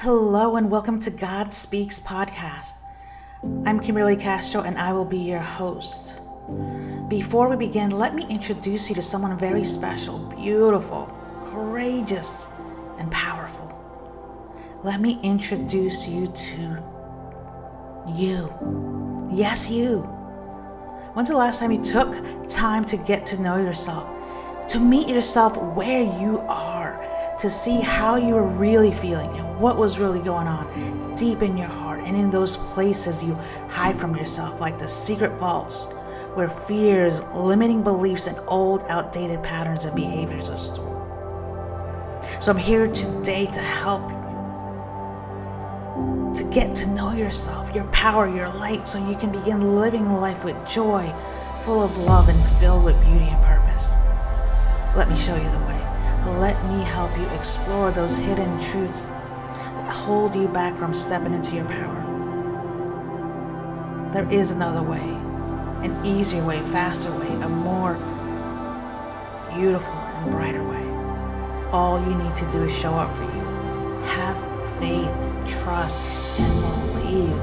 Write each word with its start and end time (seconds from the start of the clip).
Hello 0.00 0.56
and 0.56 0.70
welcome 0.70 1.00
to 1.00 1.10
God 1.10 1.54
Speaks 1.54 1.98
podcast. 1.98 2.74
I'm 3.64 3.80
Kymberly 3.80 4.20
Castro 4.20 4.60
and 4.60 4.76
I 4.76 4.92
will 4.92 5.06
be 5.06 5.16
your 5.16 5.40
host. 5.40 6.20
Before 7.08 7.48
we 7.48 7.56
begin, 7.56 7.92
let 7.92 8.14
me 8.14 8.26
introduce 8.28 8.90
you 8.90 8.94
to 8.96 9.00
someone 9.00 9.38
very 9.38 9.64
special, 9.64 10.18
beautiful, 10.18 11.06
courageous, 11.50 12.46
and 12.98 13.10
powerful. 13.10 13.72
Let 14.84 15.00
me 15.00 15.18
introduce 15.22 16.06
you 16.06 16.26
to 16.26 16.84
you. 18.14 18.52
Yes, 19.32 19.70
you. 19.70 20.00
When's 21.14 21.30
the 21.30 21.36
last 21.38 21.58
time 21.58 21.72
you 21.72 21.82
took 21.82 22.14
time 22.50 22.84
to 22.84 22.98
get 22.98 23.24
to 23.26 23.40
know 23.40 23.56
yourself, 23.56 24.06
to 24.68 24.78
meet 24.78 25.08
yourself 25.08 25.56
where 25.56 26.02
you 26.20 26.40
are? 26.40 26.75
To 27.38 27.50
see 27.50 27.80
how 27.80 28.16
you 28.16 28.34
were 28.34 28.46
really 28.46 28.92
feeling 28.92 29.30
and 29.36 29.60
what 29.60 29.76
was 29.76 29.98
really 29.98 30.20
going 30.20 30.46
on 30.46 31.14
deep 31.16 31.42
in 31.42 31.56
your 31.56 31.68
heart 31.68 32.00
and 32.00 32.16
in 32.16 32.30
those 32.30 32.56
places 32.56 33.22
you 33.22 33.34
hide 33.68 33.98
from 33.98 34.16
yourself, 34.16 34.60
like 34.60 34.78
the 34.78 34.88
secret 34.88 35.32
vaults 35.38 35.92
where 36.34 36.48
fears, 36.48 37.22
limiting 37.34 37.82
beliefs, 37.82 38.26
and 38.26 38.38
old, 38.46 38.82
outdated 38.88 39.42
patterns 39.42 39.86
and 39.86 39.96
behaviors 39.96 40.50
are 40.50 40.56
stored. 40.56 40.96
So 42.42 42.52
I'm 42.52 42.58
here 42.58 42.86
today 42.88 43.46
to 43.46 43.60
help 43.60 44.10
you 44.10 44.16
to 46.36 46.44
get 46.52 46.76
to 46.76 46.86
know 46.88 47.12
yourself, 47.12 47.74
your 47.74 47.84
power, 47.84 48.28
your 48.28 48.48
light, 48.48 48.86
so 48.86 48.98
you 49.08 49.16
can 49.16 49.32
begin 49.32 49.76
living 49.76 50.12
life 50.12 50.44
with 50.44 50.56
joy, 50.68 51.10
full 51.62 51.82
of 51.82 51.96
love, 51.96 52.28
and 52.28 52.46
filled 52.60 52.84
with 52.84 53.00
beauty 53.00 53.24
and 53.24 53.42
purpose. 53.42 53.96
Let 54.94 55.08
me 55.08 55.16
show 55.16 55.36
you 55.36 55.50
the 55.50 55.58
way. 55.60 55.85
Let 56.26 56.62
me 56.66 56.82
help 56.82 57.16
you 57.16 57.26
explore 57.28 57.90
those 57.90 58.16
hidden 58.16 58.60
truths 58.60 59.04
that 59.06 59.88
hold 59.90 60.34
you 60.34 60.48
back 60.48 60.76
from 60.76 60.92
stepping 60.92 61.32
into 61.32 61.54
your 61.54 61.64
power. 61.64 62.02
There 64.12 64.28
is 64.30 64.50
another 64.50 64.82
way, 64.82 65.08
an 65.82 66.04
easier 66.04 66.44
way, 66.44 66.60
faster 66.60 67.10
way, 67.12 67.28
a 67.28 67.48
more 67.48 67.94
beautiful 69.54 69.92
and 69.92 70.30
brighter 70.32 70.62
way. 70.68 70.86
All 71.70 72.00
you 72.00 72.14
need 72.14 72.36
to 72.36 72.50
do 72.50 72.64
is 72.64 72.76
show 72.76 72.94
up 72.94 73.14
for 73.16 73.24
you. 73.24 73.44
Have 74.04 74.36
faith, 74.78 75.10
trust, 75.46 75.96
and 76.38 76.60
believe 76.92 77.36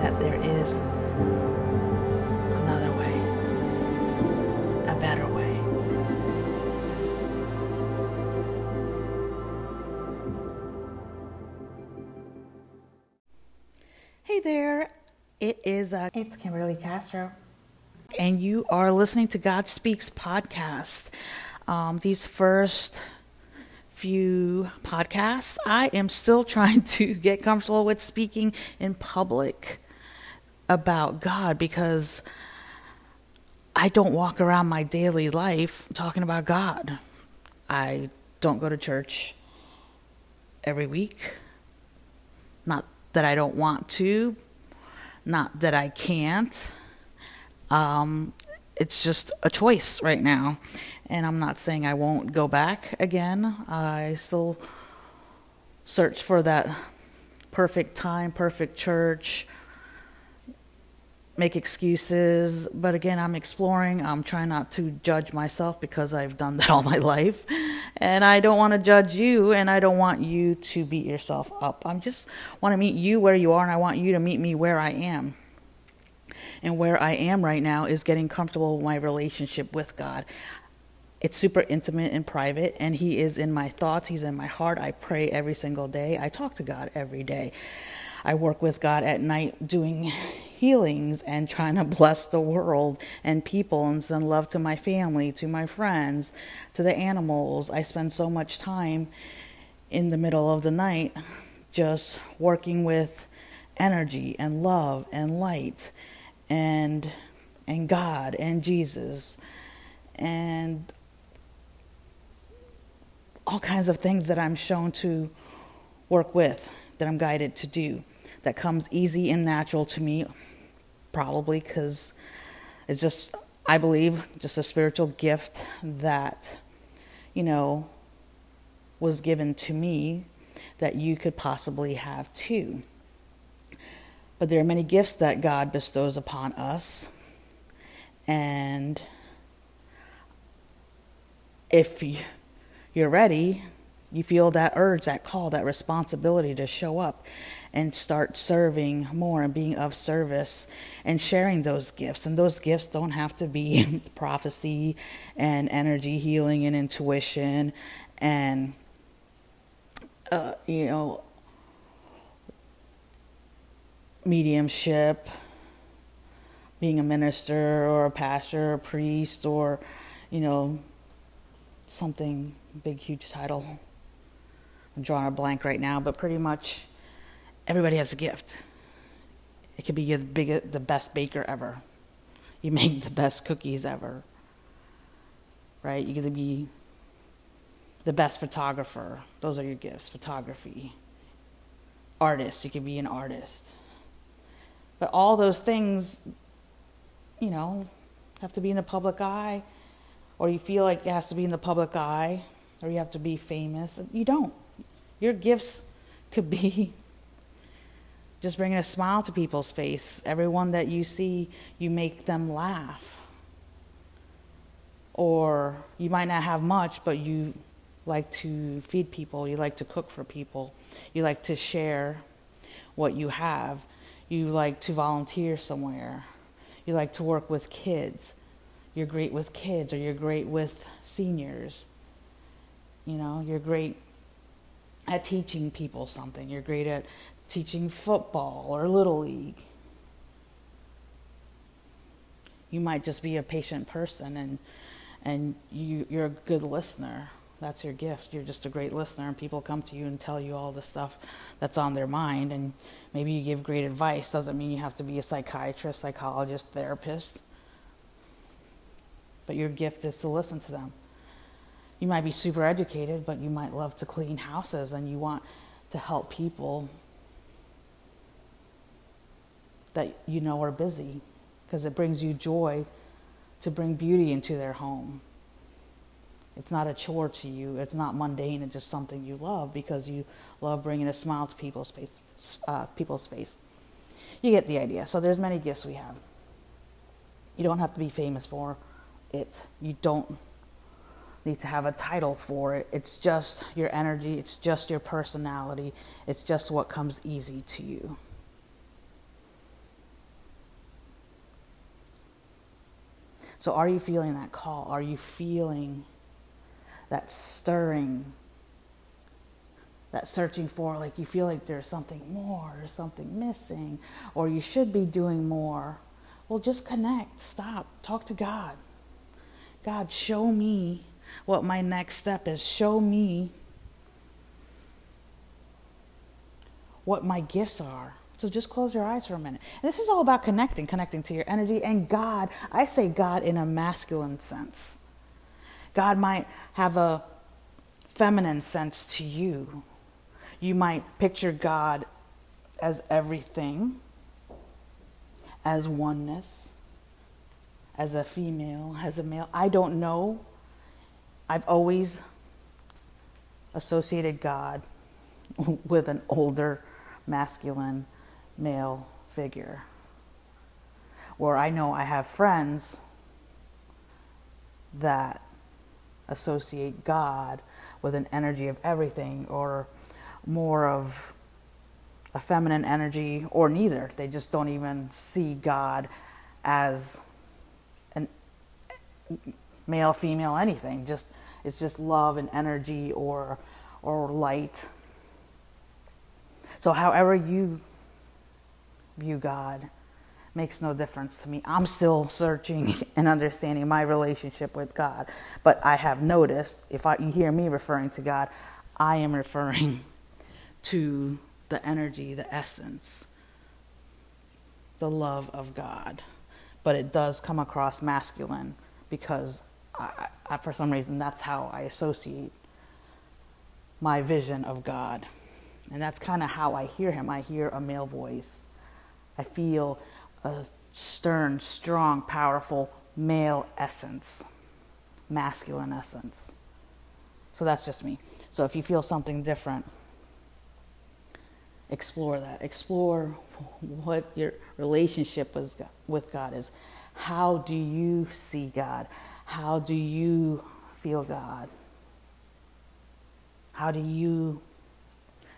that 0.00 0.18
there 0.18 0.36
is 0.36 0.80
it 15.40 15.58
is 15.64 15.94
uh, 15.94 16.10
it's 16.14 16.36
Kymberly 16.36 16.80
Castro, 16.80 17.32
and 18.18 18.38
you 18.38 18.66
are 18.68 18.92
listening 18.92 19.26
to 19.28 19.38
God 19.38 19.68
Speaks 19.68 20.10
podcast. 20.10 21.10
Um, 21.66 21.98
these 21.98 22.26
first 22.26 23.00
few 23.88 24.70
podcasts, 24.82 25.56
I 25.66 25.88
am 25.94 26.10
still 26.10 26.44
trying 26.56 26.82
to 26.82 27.14
get 27.14 27.42
comfortable 27.42 27.86
with 27.86 28.00
speaking 28.02 28.52
in 28.78 28.94
public 28.94 29.78
about 30.68 31.20
God 31.20 31.56
because 31.56 32.22
I 33.74 33.88
don't 33.88 34.12
walk 34.12 34.40
around 34.42 34.68
my 34.68 34.82
daily 34.82 35.30
life 35.30 35.88
talking 35.94 36.22
about 36.22 36.44
God. 36.44 36.98
I 37.68 38.10
don't 38.40 38.58
go 38.58 38.68
to 38.68 38.76
church 38.76 39.34
every 40.64 40.86
week. 40.86 41.38
Not 42.66 42.84
that 43.14 43.24
I 43.24 43.34
don't 43.34 43.54
want 43.54 43.88
to, 43.88 44.36
not 45.24 45.60
that 45.60 45.74
I 45.74 45.88
can't. 45.88 46.74
Um, 47.70 48.32
it's 48.76 49.02
just 49.02 49.30
a 49.42 49.50
choice 49.50 50.02
right 50.02 50.20
now. 50.20 50.58
And 51.06 51.26
I'm 51.26 51.38
not 51.38 51.58
saying 51.58 51.86
I 51.86 51.94
won't 51.94 52.32
go 52.32 52.48
back 52.48 52.94
again. 52.98 53.56
I 53.68 54.14
still 54.14 54.56
search 55.84 56.22
for 56.22 56.42
that 56.42 56.68
perfect 57.50 57.96
time, 57.96 58.32
perfect 58.32 58.76
church, 58.76 59.46
make 61.36 61.56
excuses. 61.56 62.68
But 62.72 62.94
again, 62.94 63.18
I'm 63.18 63.34
exploring. 63.34 64.04
I'm 64.04 64.22
trying 64.22 64.48
not 64.48 64.70
to 64.72 64.92
judge 65.02 65.32
myself 65.32 65.80
because 65.80 66.14
I've 66.14 66.36
done 66.36 66.56
that 66.58 66.70
all 66.74 66.82
my 66.82 66.98
life. 66.98 67.44
And 67.96 68.24
I 68.24 68.40
don't 68.40 68.56
want 68.56 68.72
to 68.72 68.78
judge 68.78 69.14
you 69.14 69.52
and 69.52 69.70
I 69.70 69.80
don't 69.80 69.98
want 69.98 70.22
you 70.22 70.54
to 70.54 70.84
beat 70.84 71.06
yourself 71.06 71.52
up. 71.60 71.84
I 71.84 71.94
just 71.94 72.28
want 72.60 72.72
to 72.72 72.76
meet 72.76 72.94
you 72.94 73.20
where 73.20 73.34
you 73.34 73.52
are 73.52 73.62
and 73.62 73.70
I 73.70 73.76
want 73.76 73.98
you 73.98 74.12
to 74.12 74.18
meet 74.18 74.40
me 74.40 74.54
where 74.54 74.78
I 74.78 74.90
am. 74.90 75.34
And 76.62 76.78
where 76.78 77.00
I 77.02 77.12
am 77.12 77.44
right 77.44 77.62
now 77.62 77.84
is 77.86 78.04
getting 78.04 78.28
comfortable 78.28 78.76
with 78.76 78.84
my 78.84 78.96
relationship 78.96 79.74
with 79.74 79.96
God. 79.96 80.24
It's 81.20 81.36
super 81.36 81.66
intimate 81.68 82.12
and 82.12 82.26
private, 82.26 82.76
and 82.80 82.94
He 82.94 83.18
is 83.18 83.36
in 83.36 83.52
my 83.52 83.68
thoughts. 83.68 84.08
He's 84.08 84.22
in 84.22 84.34
my 84.34 84.46
heart. 84.46 84.78
I 84.78 84.92
pray 84.92 85.28
every 85.28 85.54
single 85.54 85.86
day. 85.86 86.18
I 86.18 86.30
talk 86.30 86.54
to 86.54 86.62
God 86.62 86.90
every 86.94 87.22
day. 87.22 87.52
I 88.24 88.34
work 88.34 88.60
with 88.62 88.80
God 88.80 89.02
at 89.02 89.20
night 89.20 89.66
doing 89.66 90.04
healings 90.04 91.22
and 91.22 91.48
trying 91.48 91.76
to 91.76 91.84
bless 91.84 92.26
the 92.26 92.40
world 92.40 92.98
and 93.24 93.44
people 93.44 93.88
and 93.88 94.04
send 94.04 94.28
love 94.28 94.48
to 94.50 94.58
my 94.58 94.76
family, 94.76 95.32
to 95.32 95.48
my 95.48 95.66
friends, 95.66 96.32
to 96.74 96.82
the 96.82 96.94
animals. 96.94 97.70
I 97.70 97.82
spend 97.82 98.12
so 98.12 98.28
much 98.28 98.58
time 98.58 99.08
in 99.90 100.08
the 100.08 100.18
middle 100.18 100.52
of 100.52 100.62
the 100.62 100.70
night 100.70 101.16
just 101.72 102.20
working 102.38 102.84
with 102.84 103.26
energy 103.78 104.36
and 104.38 104.62
love 104.62 105.06
and 105.10 105.40
light 105.40 105.90
and 106.50 107.10
and 107.66 107.88
God 107.88 108.34
and 108.38 108.62
Jesus 108.62 109.38
and 110.16 110.92
all 113.46 113.60
kinds 113.60 113.88
of 113.88 113.96
things 113.96 114.28
that 114.28 114.38
I'm 114.38 114.54
shown 114.54 114.92
to 114.92 115.30
work 116.08 116.34
with 116.34 116.70
that 116.98 117.08
I'm 117.08 117.16
guided 117.16 117.56
to 117.56 117.66
do 117.66 118.04
that 118.42 118.56
comes 118.56 118.88
easy 118.90 119.30
and 119.30 119.44
natural 119.44 119.84
to 119.86 120.02
me, 120.02 120.24
probably 121.12 121.60
because 121.60 122.14
it's 122.88 123.00
just, 123.00 123.34
I 123.66 123.78
believe, 123.78 124.26
just 124.38 124.58
a 124.58 124.62
spiritual 124.62 125.08
gift 125.08 125.62
that, 125.82 126.56
you 127.34 127.42
know, 127.42 127.88
was 128.98 129.20
given 129.20 129.54
to 129.54 129.72
me 129.72 130.24
that 130.78 130.94
you 130.94 131.16
could 131.16 131.36
possibly 131.36 131.94
have 131.94 132.32
too. 132.32 132.82
But 134.38 134.48
there 134.48 134.60
are 134.60 134.64
many 134.64 134.82
gifts 134.82 135.14
that 135.16 135.40
God 135.40 135.70
bestows 135.70 136.16
upon 136.16 136.52
us. 136.54 137.12
And 138.26 139.00
if 141.70 142.02
you're 142.94 143.08
ready, 143.08 143.64
you 144.10 144.24
feel 144.24 144.50
that 144.52 144.72
urge, 144.76 145.04
that 145.04 145.24
call, 145.24 145.50
that 145.50 145.64
responsibility 145.64 146.54
to 146.54 146.66
show 146.66 146.98
up 146.98 147.24
and 147.72 147.94
start 147.94 148.36
serving 148.36 149.08
more 149.12 149.42
and 149.42 149.54
being 149.54 149.76
of 149.76 149.94
service 149.94 150.66
and 151.04 151.20
sharing 151.20 151.62
those 151.62 151.90
gifts. 151.90 152.26
And 152.26 152.36
those 152.36 152.58
gifts 152.58 152.86
don't 152.86 153.12
have 153.12 153.36
to 153.36 153.46
be 153.46 154.02
prophecy 154.14 154.96
and 155.36 155.68
energy 155.70 156.18
healing 156.18 156.66
and 156.66 156.74
intuition 156.74 157.72
and, 158.18 158.74
uh, 160.32 160.54
you 160.66 160.86
know, 160.86 161.22
mediumship, 164.24 165.28
being 166.80 166.98
a 166.98 167.02
minister 167.02 167.86
or 167.88 168.06
a 168.06 168.10
pastor 168.10 168.70
or 168.70 168.74
a 168.74 168.78
priest 168.78 169.46
or, 169.46 169.80
you 170.30 170.40
know, 170.40 170.78
something 171.86 172.54
big, 172.82 172.98
huge 172.98 173.30
title. 173.30 173.80
I'm 174.96 175.02
drawing 175.02 175.26
a 175.26 175.30
blank 175.30 175.64
right 175.64 175.80
now, 175.80 176.00
but 176.00 176.18
pretty 176.18 176.38
much 176.38 176.84
everybody 177.70 177.96
has 177.98 178.12
a 178.12 178.16
gift. 178.16 178.56
It 179.78 179.84
could 179.84 179.94
be 179.94 180.02
you're 180.02 180.18
the, 180.18 180.24
biggest, 180.24 180.72
the 180.72 180.80
best 180.80 181.14
baker 181.14 181.44
ever. 181.46 181.78
You 182.60 182.72
make 182.82 183.02
the 183.02 183.10
best 183.10 183.44
cookies 183.44 183.86
ever. 183.86 184.24
Right? 185.82 186.04
You 186.04 186.20
could 186.20 186.34
be 186.34 186.68
the 188.04 188.12
best 188.12 188.40
photographer. 188.40 189.20
Those 189.40 189.58
are 189.58 189.62
your 189.62 189.76
gifts 189.76 190.08
photography. 190.08 190.94
Artist. 192.20 192.64
You 192.64 192.70
could 192.70 192.84
be 192.84 192.98
an 192.98 193.06
artist. 193.06 193.72
But 194.98 195.10
all 195.12 195.36
those 195.36 195.60
things, 195.60 196.28
you 197.38 197.50
know, 197.50 197.88
have 198.40 198.52
to 198.54 198.60
be 198.60 198.70
in 198.70 198.76
the 198.76 198.82
public 198.82 199.20
eye, 199.20 199.62
or 200.38 200.50
you 200.50 200.58
feel 200.58 200.82
like 200.82 201.06
it 201.06 201.12
has 201.12 201.28
to 201.28 201.34
be 201.34 201.44
in 201.44 201.50
the 201.50 201.58
public 201.58 201.94
eye, 201.94 202.42
or 202.82 202.90
you 202.90 202.98
have 202.98 203.12
to 203.12 203.18
be 203.18 203.36
famous. 203.36 204.00
You 204.12 204.24
don't. 204.24 204.52
Your 205.20 205.32
gifts 205.32 205.82
could 206.32 206.50
be 206.50 206.92
just 208.40 208.56
bringing 208.56 208.78
a 208.78 208.82
smile 208.82 209.22
to 209.22 209.32
people's 209.32 209.70
face. 209.70 210.22
Everyone 210.24 210.72
that 210.72 210.88
you 210.88 211.04
see, 211.04 211.50
you 211.78 211.90
make 211.90 212.24
them 212.24 212.52
laugh. 212.52 213.18
Or 215.14 215.76
you 215.98 216.08
might 216.08 216.28
not 216.28 216.42
have 216.42 216.62
much, 216.62 217.04
but 217.04 217.18
you 217.18 217.52
like 218.06 218.30
to 218.30 218.80
feed 218.82 219.10
people, 219.10 219.46
you 219.46 219.56
like 219.56 219.76
to 219.76 219.84
cook 219.84 220.10
for 220.10 220.24
people, 220.24 220.74
you 221.12 221.22
like 221.22 221.42
to 221.44 221.54
share 221.54 222.18
what 222.94 223.14
you 223.14 223.28
have, 223.28 223.84
you 224.28 224.48
like 224.48 224.80
to 224.80 224.92
volunteer 224.92 225.56
somewhere, 225.56 226.24
you 226.86 226.94
like 226.94 227.12
to 227.14 227.22
work 227.22 227.50
with 227.50 227.68
kids, 227.68 228.34
you're 228.94 229.06
great 229.06 229.32
with 229.32 229.52
kids, 229.52 229.92
or 229.92 229.96
you're 229.96 230.14
great 230.14 230.46
with 230.46 230.86
seniors. 231.02 231.86
You 233.06 233.14
know, 233.14 233.44
you're 233.46 233.58
great 233.58 233.96
at 235.06 235.24
teaching 235.24 235.70
people 235.70 236.06
something, 236.06 236.48
you're 236.48 236.62
great 236.62 236.86
at 236.86 237.04
teaching 237.50 237.88
football 237.88 238.66
or 238.70 238.88
little 238.88 239.18
league. 239.18 239.56
You 242.70 242.80
might 242.80 243.04
just 243.04 243.22
be 243.22 243.36
a 243.36 243.42
patient 243.42 243.86
person 243.88 244.36
and 244.36 244.58
and 245.22 245.54
you, 245.70 246.06
you're 246.08 246.24
a 246.24 246.30
good 246.30 246.62
listener 246.62 247.28
that's 247.60 247.84
your 247.84 247.92
gift. 247.92 248.32
You're 248.32 248.42
just 248.42 248.64
a 248.64 248.70
great 248.70 248.92
listener, 248.92 249.28
and 249.28 249.36
people 249.36 249.60
come 249.60 249.82
to 249.82 249.96
you 249.96 250.06
and 250.06 250.18
tell 250.18 250.40
you 250.40 250.56
all 250.56 250.72
the 250.72 250.82
stuff 250.82 251.18
that's 251.60 251.76
on 251.76 251.92
their 251.92 252.06
mind. 252.06 252.52
And 252.52 252.72
maybe 253.12 253.32
you 253.32 253.44
give 253.44 253.62
great 253.62 253.84
advice. 253.84 254.32
Doesn't 254.32 254.56
mean 254.56 254.70
you 254.70 254.78
have 254.78 254.94
to 254.96 255.02
be 255.02 255.18
a 255.18 255.22
psychiatrist, 255.22 256.00
psychologist, 256.00 256.72
therapist. 256.72 257.40
But 259.46 259.56
your 259.56 259.68
gift 259.68 260.04
is 260.06 260.16
to 260.18 260.28
listen 260.28 260.58
to 260.60 260.72
them. 260.72 260.92
You 261.98 262.08
might 262.08 262.24
be 262.24 262.32
super 262.32 262.64
educated, 262.64 263.26
but 263.26 263.38
you 263.38 263.50
might 263.50 263.74
love 263.74 263.94
to 263.96 264.06
clean 264.06 264.38
houses 264.38 264.92
and 264.92 265.10
you 265.10 265.18
want 265.18 265.42
to 265.90 265.98
help 265.98 266.30
people 266.30 266.88
that 269.94 270.14
you 270.26 270.40
know 270.40 270.62
are 270.62 270.70
busy 270.70 271.20
because 271.66 271.84
it 271.84 271.94
brings 271.94 272.22
you 272.22 272.34
joy 272.34 272.84
to 273.60 273.70
bring 273.70 273.94
beauty 273.94 274.32
into 274.32 274.56
their 274.56 274.72
home. 274.72 275.20
It's 276.56 276.70
not 276.70 276.86
a 276.86 276.94
chore 276.94 277.28
to 277.28 277.48
you. 277.48 277.78
It's 277.78 277.94
not 277.94 278.14
mundane. 278.14 278.62
It's 278.62 278.72
just 278.72 278.88
something 278.88 279.24
you 279.24 279.36
love 279.36 279.72
because 279.72 280.08
you 280.08 280.24
love 280.60 280.82
bringing 280.82 281.08
a 281.08 281.14
smile 281.14 281.46
to 281.46 281.54
people's 281.54 281.90
face. 281.90 282.20
Uh, 282.66 282.86
people's 282.86 283.26
face. 283.26 283.56
You 284.42 284.50
get 284.50 284.66
the 284.66 284.78
idea. 284.78 285.06
So 285.06 285.20
there's 285.20 285.38
many 285.38 285.58
gifts 285.58 285.86
we 285.86 285.94
have. 285.94 286.18
You 287.56 287.64
don't 287.64 287.78
have 287.78 287.94
to 287.94 288.00
be 288.00 288.08
famous 288.08 288.46
for 288.46 288.76
it. 289.32 289.62
You 289.80 289.96
don't 290.02 290.36
need 291.44 291.60
to 291.60 291.66
have 291.66 291.86
a 291.86 291.92
title 291.92 292.34
for 292.34 292.74
it. 292.74 292.88
It's 292.92 293.18
just 293.18 293.64
your 293.74 293.94
energy. 293.94 294.38
It's 294.38 294.56
just 294.56 294.90
your 294.90 295.00
personality. 295.00 295.92
It's 296.26 296.42
just 296.42 296.70
what 296.70 296.88
comes 296.88 297.20
easy 297.24 297.62
to 297.68 297.82
you. 297.82 298.16
So, 303.60 303.74
are 303.74 303.88
you 303.88 304.00
feeling 304.00 304.34
that 304.34 304.52
call? 304.52 304.86
Are 304.90 305.02
you 305.02 305.16
feeling 305.16 306.04
that 307.10 307.30
stirring, 307.30 308.24
that 310.12 310.26
searching 310.26 310.66
for, 310.66 310.96
like 310.96 311.18
you 311.18 311.26
feel 311.26 311.44
like 311.44 311.66
there's 311.66 311.86
something 311.86 312.22
more 312.32 312.72
or 312.80 312.86
something 312.86 313.38
missing, 313.38 313.98
or 314.34 314.48
you 314.48 314.60
should 314.60 314.92
be 314.92 315.04
doing 315.04 315.46
more. 315.46 315.98
Well, 316.48 316.58
just 316.58 316.86
connect, 316.86 317.40
stop, 317.40 317.86
talk 318.02 318.26
to 318.26 318.34
God. 318.34 318.72
God, 319.84 320.10
show 320.10 320.50
me 320.50 321.04
what 321.44 321.64
my 321.64 321.80
next 321.80 322.16
step 322.16 322.48
is. 322.48 322.64
Show 322.64 323.00
me 323.00 323.50
what 327.04 327.24
my 327.24 327.40
gifts 327.40 327.80
are. 327.80 328.14
So 328.40 328.48
just 328.48 328.70
close 328.70 328.94
your 328.94 329.04
eyes 329.04 329.26
for 329.26 329.34
a 329.34 329.38
minute. 329.38 329.60
And 329.82 329.88
this 329.92 329.98
is 329.98 330.08
all 330.08 330.22
about 330.22 330.42
connecting, 330.42 330.86
connecting 330.86 331.22
to 331.24 331.34
your 331.34 331.44
energy 331.46 331.84
and 331.84 332.08
God. 332.08 332.48
I 332.72 332.86
say 332.86 333.10
God 333.10 333.42
in 333.42 333.58
a 333.58 333.66
masculine 333.66 334.40
sense. 334.40 334.96
God 335.92 336.16
might 336.16 336.46
have 336.72 336.96
a 336.96 337.22
feminine 338.08 338.62
sense 338.62 339.04
to 339.18 339.24
you. 339.24 339.82
You 340.58 340.74
might 340.74 341.04
picture 341.18 341.52
God 341.52 342.06
as 342.80 343.02
everything, 343.10 344.00
as 345.62 345.86
oneness, 345.86 346.70
as 347.98 348.14
a 348.14 348.24
female, 348.24 348.96
as 349.02 349.18
a 349.18 349.22
male. 349.22 349.50
I 349.52 349.68
don't 349.68 350.00
know. 350.00 350.40
I've 351.46 351.68
always 351.68 352.16
associated 353.74 354.40
God 354.40 354.80
with 355.84 356.08
an 356.08 356.22
older, 356.30 356.82
masculine, 357.26 358.06
male 358.60 359.06
figure. 359.26 359.82
Where 361.38 361.56
I 361.56 361.70
know 361.70 361.92
I 361.92 362.04
have 362.04 362.26
friends 362.26 363.02
that 364.98 365.40
associate 366.28 367.04
God 367.04 367.60
with 368.02 368.14
an 368.14 368.26
energy 368.32 368.68
of 368.68 368.78
everything 368.84 369.46
or 369.48 369.88
more 370.46 370.88
of 370.88 371.32
a 372.34 372.40
feminine 372.40 372.84
energy 372.84 373.46
or 373.50 373.68
neither. 373.68 374.10
They 374.16 374.28
just 374.28 374.52
don't 374.52 374.68
even 374.68 375.10
see 375.10 375.54
God 375.54 376.08
as 376.64 377.24
an 378.14 378.28
male, 379.86 380.12
female, 380.12 380.56
anything. 380.56 381.06
Just 381.06 381.26
it's 381.64 381.78
just 381.78 381.98
love 381.98 382.36
and 382.36 382.48
energy 382.52 383.12
or 383.12 383.58
or 384.02 384.28
light. 384.28 384.88
So 386.78 386.92
however 386.92 387.34
you 387.34 387.80
view 389.20 389.38
God, 389.38 389.88
makes 390.54 390.82
no 390.82 390.92
difference 390.94 391.42
to 391.42 391.48
me. 391.48 391.62
I'm 391.64 391.86
still 391.86 392.26
searching 392.26 392.94
and 393.16 393.28
understanding 393.28 393.86
my 393.88 394.02
relationship 394.02 394.76
with 394.76 394.94
God. 394.94 395.28
But 395.62 395.84
I 395.84 395.96
have 395.96 396.22
noticed, 396.22 396.84
if 396.90 397.06
I, 397.06 397.16
you 397.18 397.30
hear 397.30 397.52
me 397.52 397.68
referring 397.68 398.10
to 398.10 398.20
God, 398.20 398.48
I 398.96 399.16
am 399.16 399.34
referring 399.34 400.00
to 400.84 401.38
the 401.68 401.84
energy, 401.86 402.34
the 402.34 402.52
essence, 402.52 403.28
the 404.98 405.10
love 405.10 405.50
of 405.50 405.74
God. 405.74 406.22
But 406.82 406.96
it 406.96 407.12
does 407.12 407.40
come 407.40 407.58
across 407.58 408.02
masculine 408.02 408.74
because, 409.10 409.62
I, 409.98 410.28
I, 410.48 410.56
for 410.56 410.72
some 410.72 410.90
reason, 410.90 411.18
that's 411.18 411.42
how 411.42 411.70
I 411.72 411.82
associate 411.82 412.52
my 414.00 414.22
vision 414.22 414.64
of 414.64 414.82
God. 414.82 415.26
And 415.92 416.00
that's 416.00 416.18
kind 416.18 416.42
of 416.42 416.50
how 416.50 416.74
I 416.74 416.86
hear 416.86 417.12
him. 417.12 417.28
I 417.28 417.40
hear 417.42 417.68
a 417.68 417.80
male 417.80 418.06
voice. 418.06 418.60
I 419.40 419.42
feel 419.42 419.98
a 420.44 420.66
stern, 420.92 421.60
strong, 421.60 422.20
powerful 422.20 422.90
male 423.16 423.66
essence, 423.78 424.44
masculine 425.30 425.94
essence. 425.94 426.56
So 427.54 427.64
that's 427.64 427.86
just 427.86 428.04
me. 428.04 428.18
So 428.50 428.66
if 428.66 428.76
you 428.76 428.82
feel 428.82 429.00
something 429.00 429.42
different, 429.42 429.86
explore 431.88 432.38
that. 432.38 432.60
Explore 432.60 433.34
what 433.80 434.30
your 434.34 434.52
relationship 434.76 435.56
with 436.06 436.30
God 436.30 436.52
is. 436.52 436.70
How 437.14 437.58
do 437.58 437.74
you 437.74 438.28
see 438.30 438.70
God? 438.74 439.06
How 439.46 439.78
do 439.78 439.94
you 439.94 440.62
feel 440.96 441.22
God? 441.22 441.70
How 443.72 443.90
do 443.90 444.00
you 444.00 444.60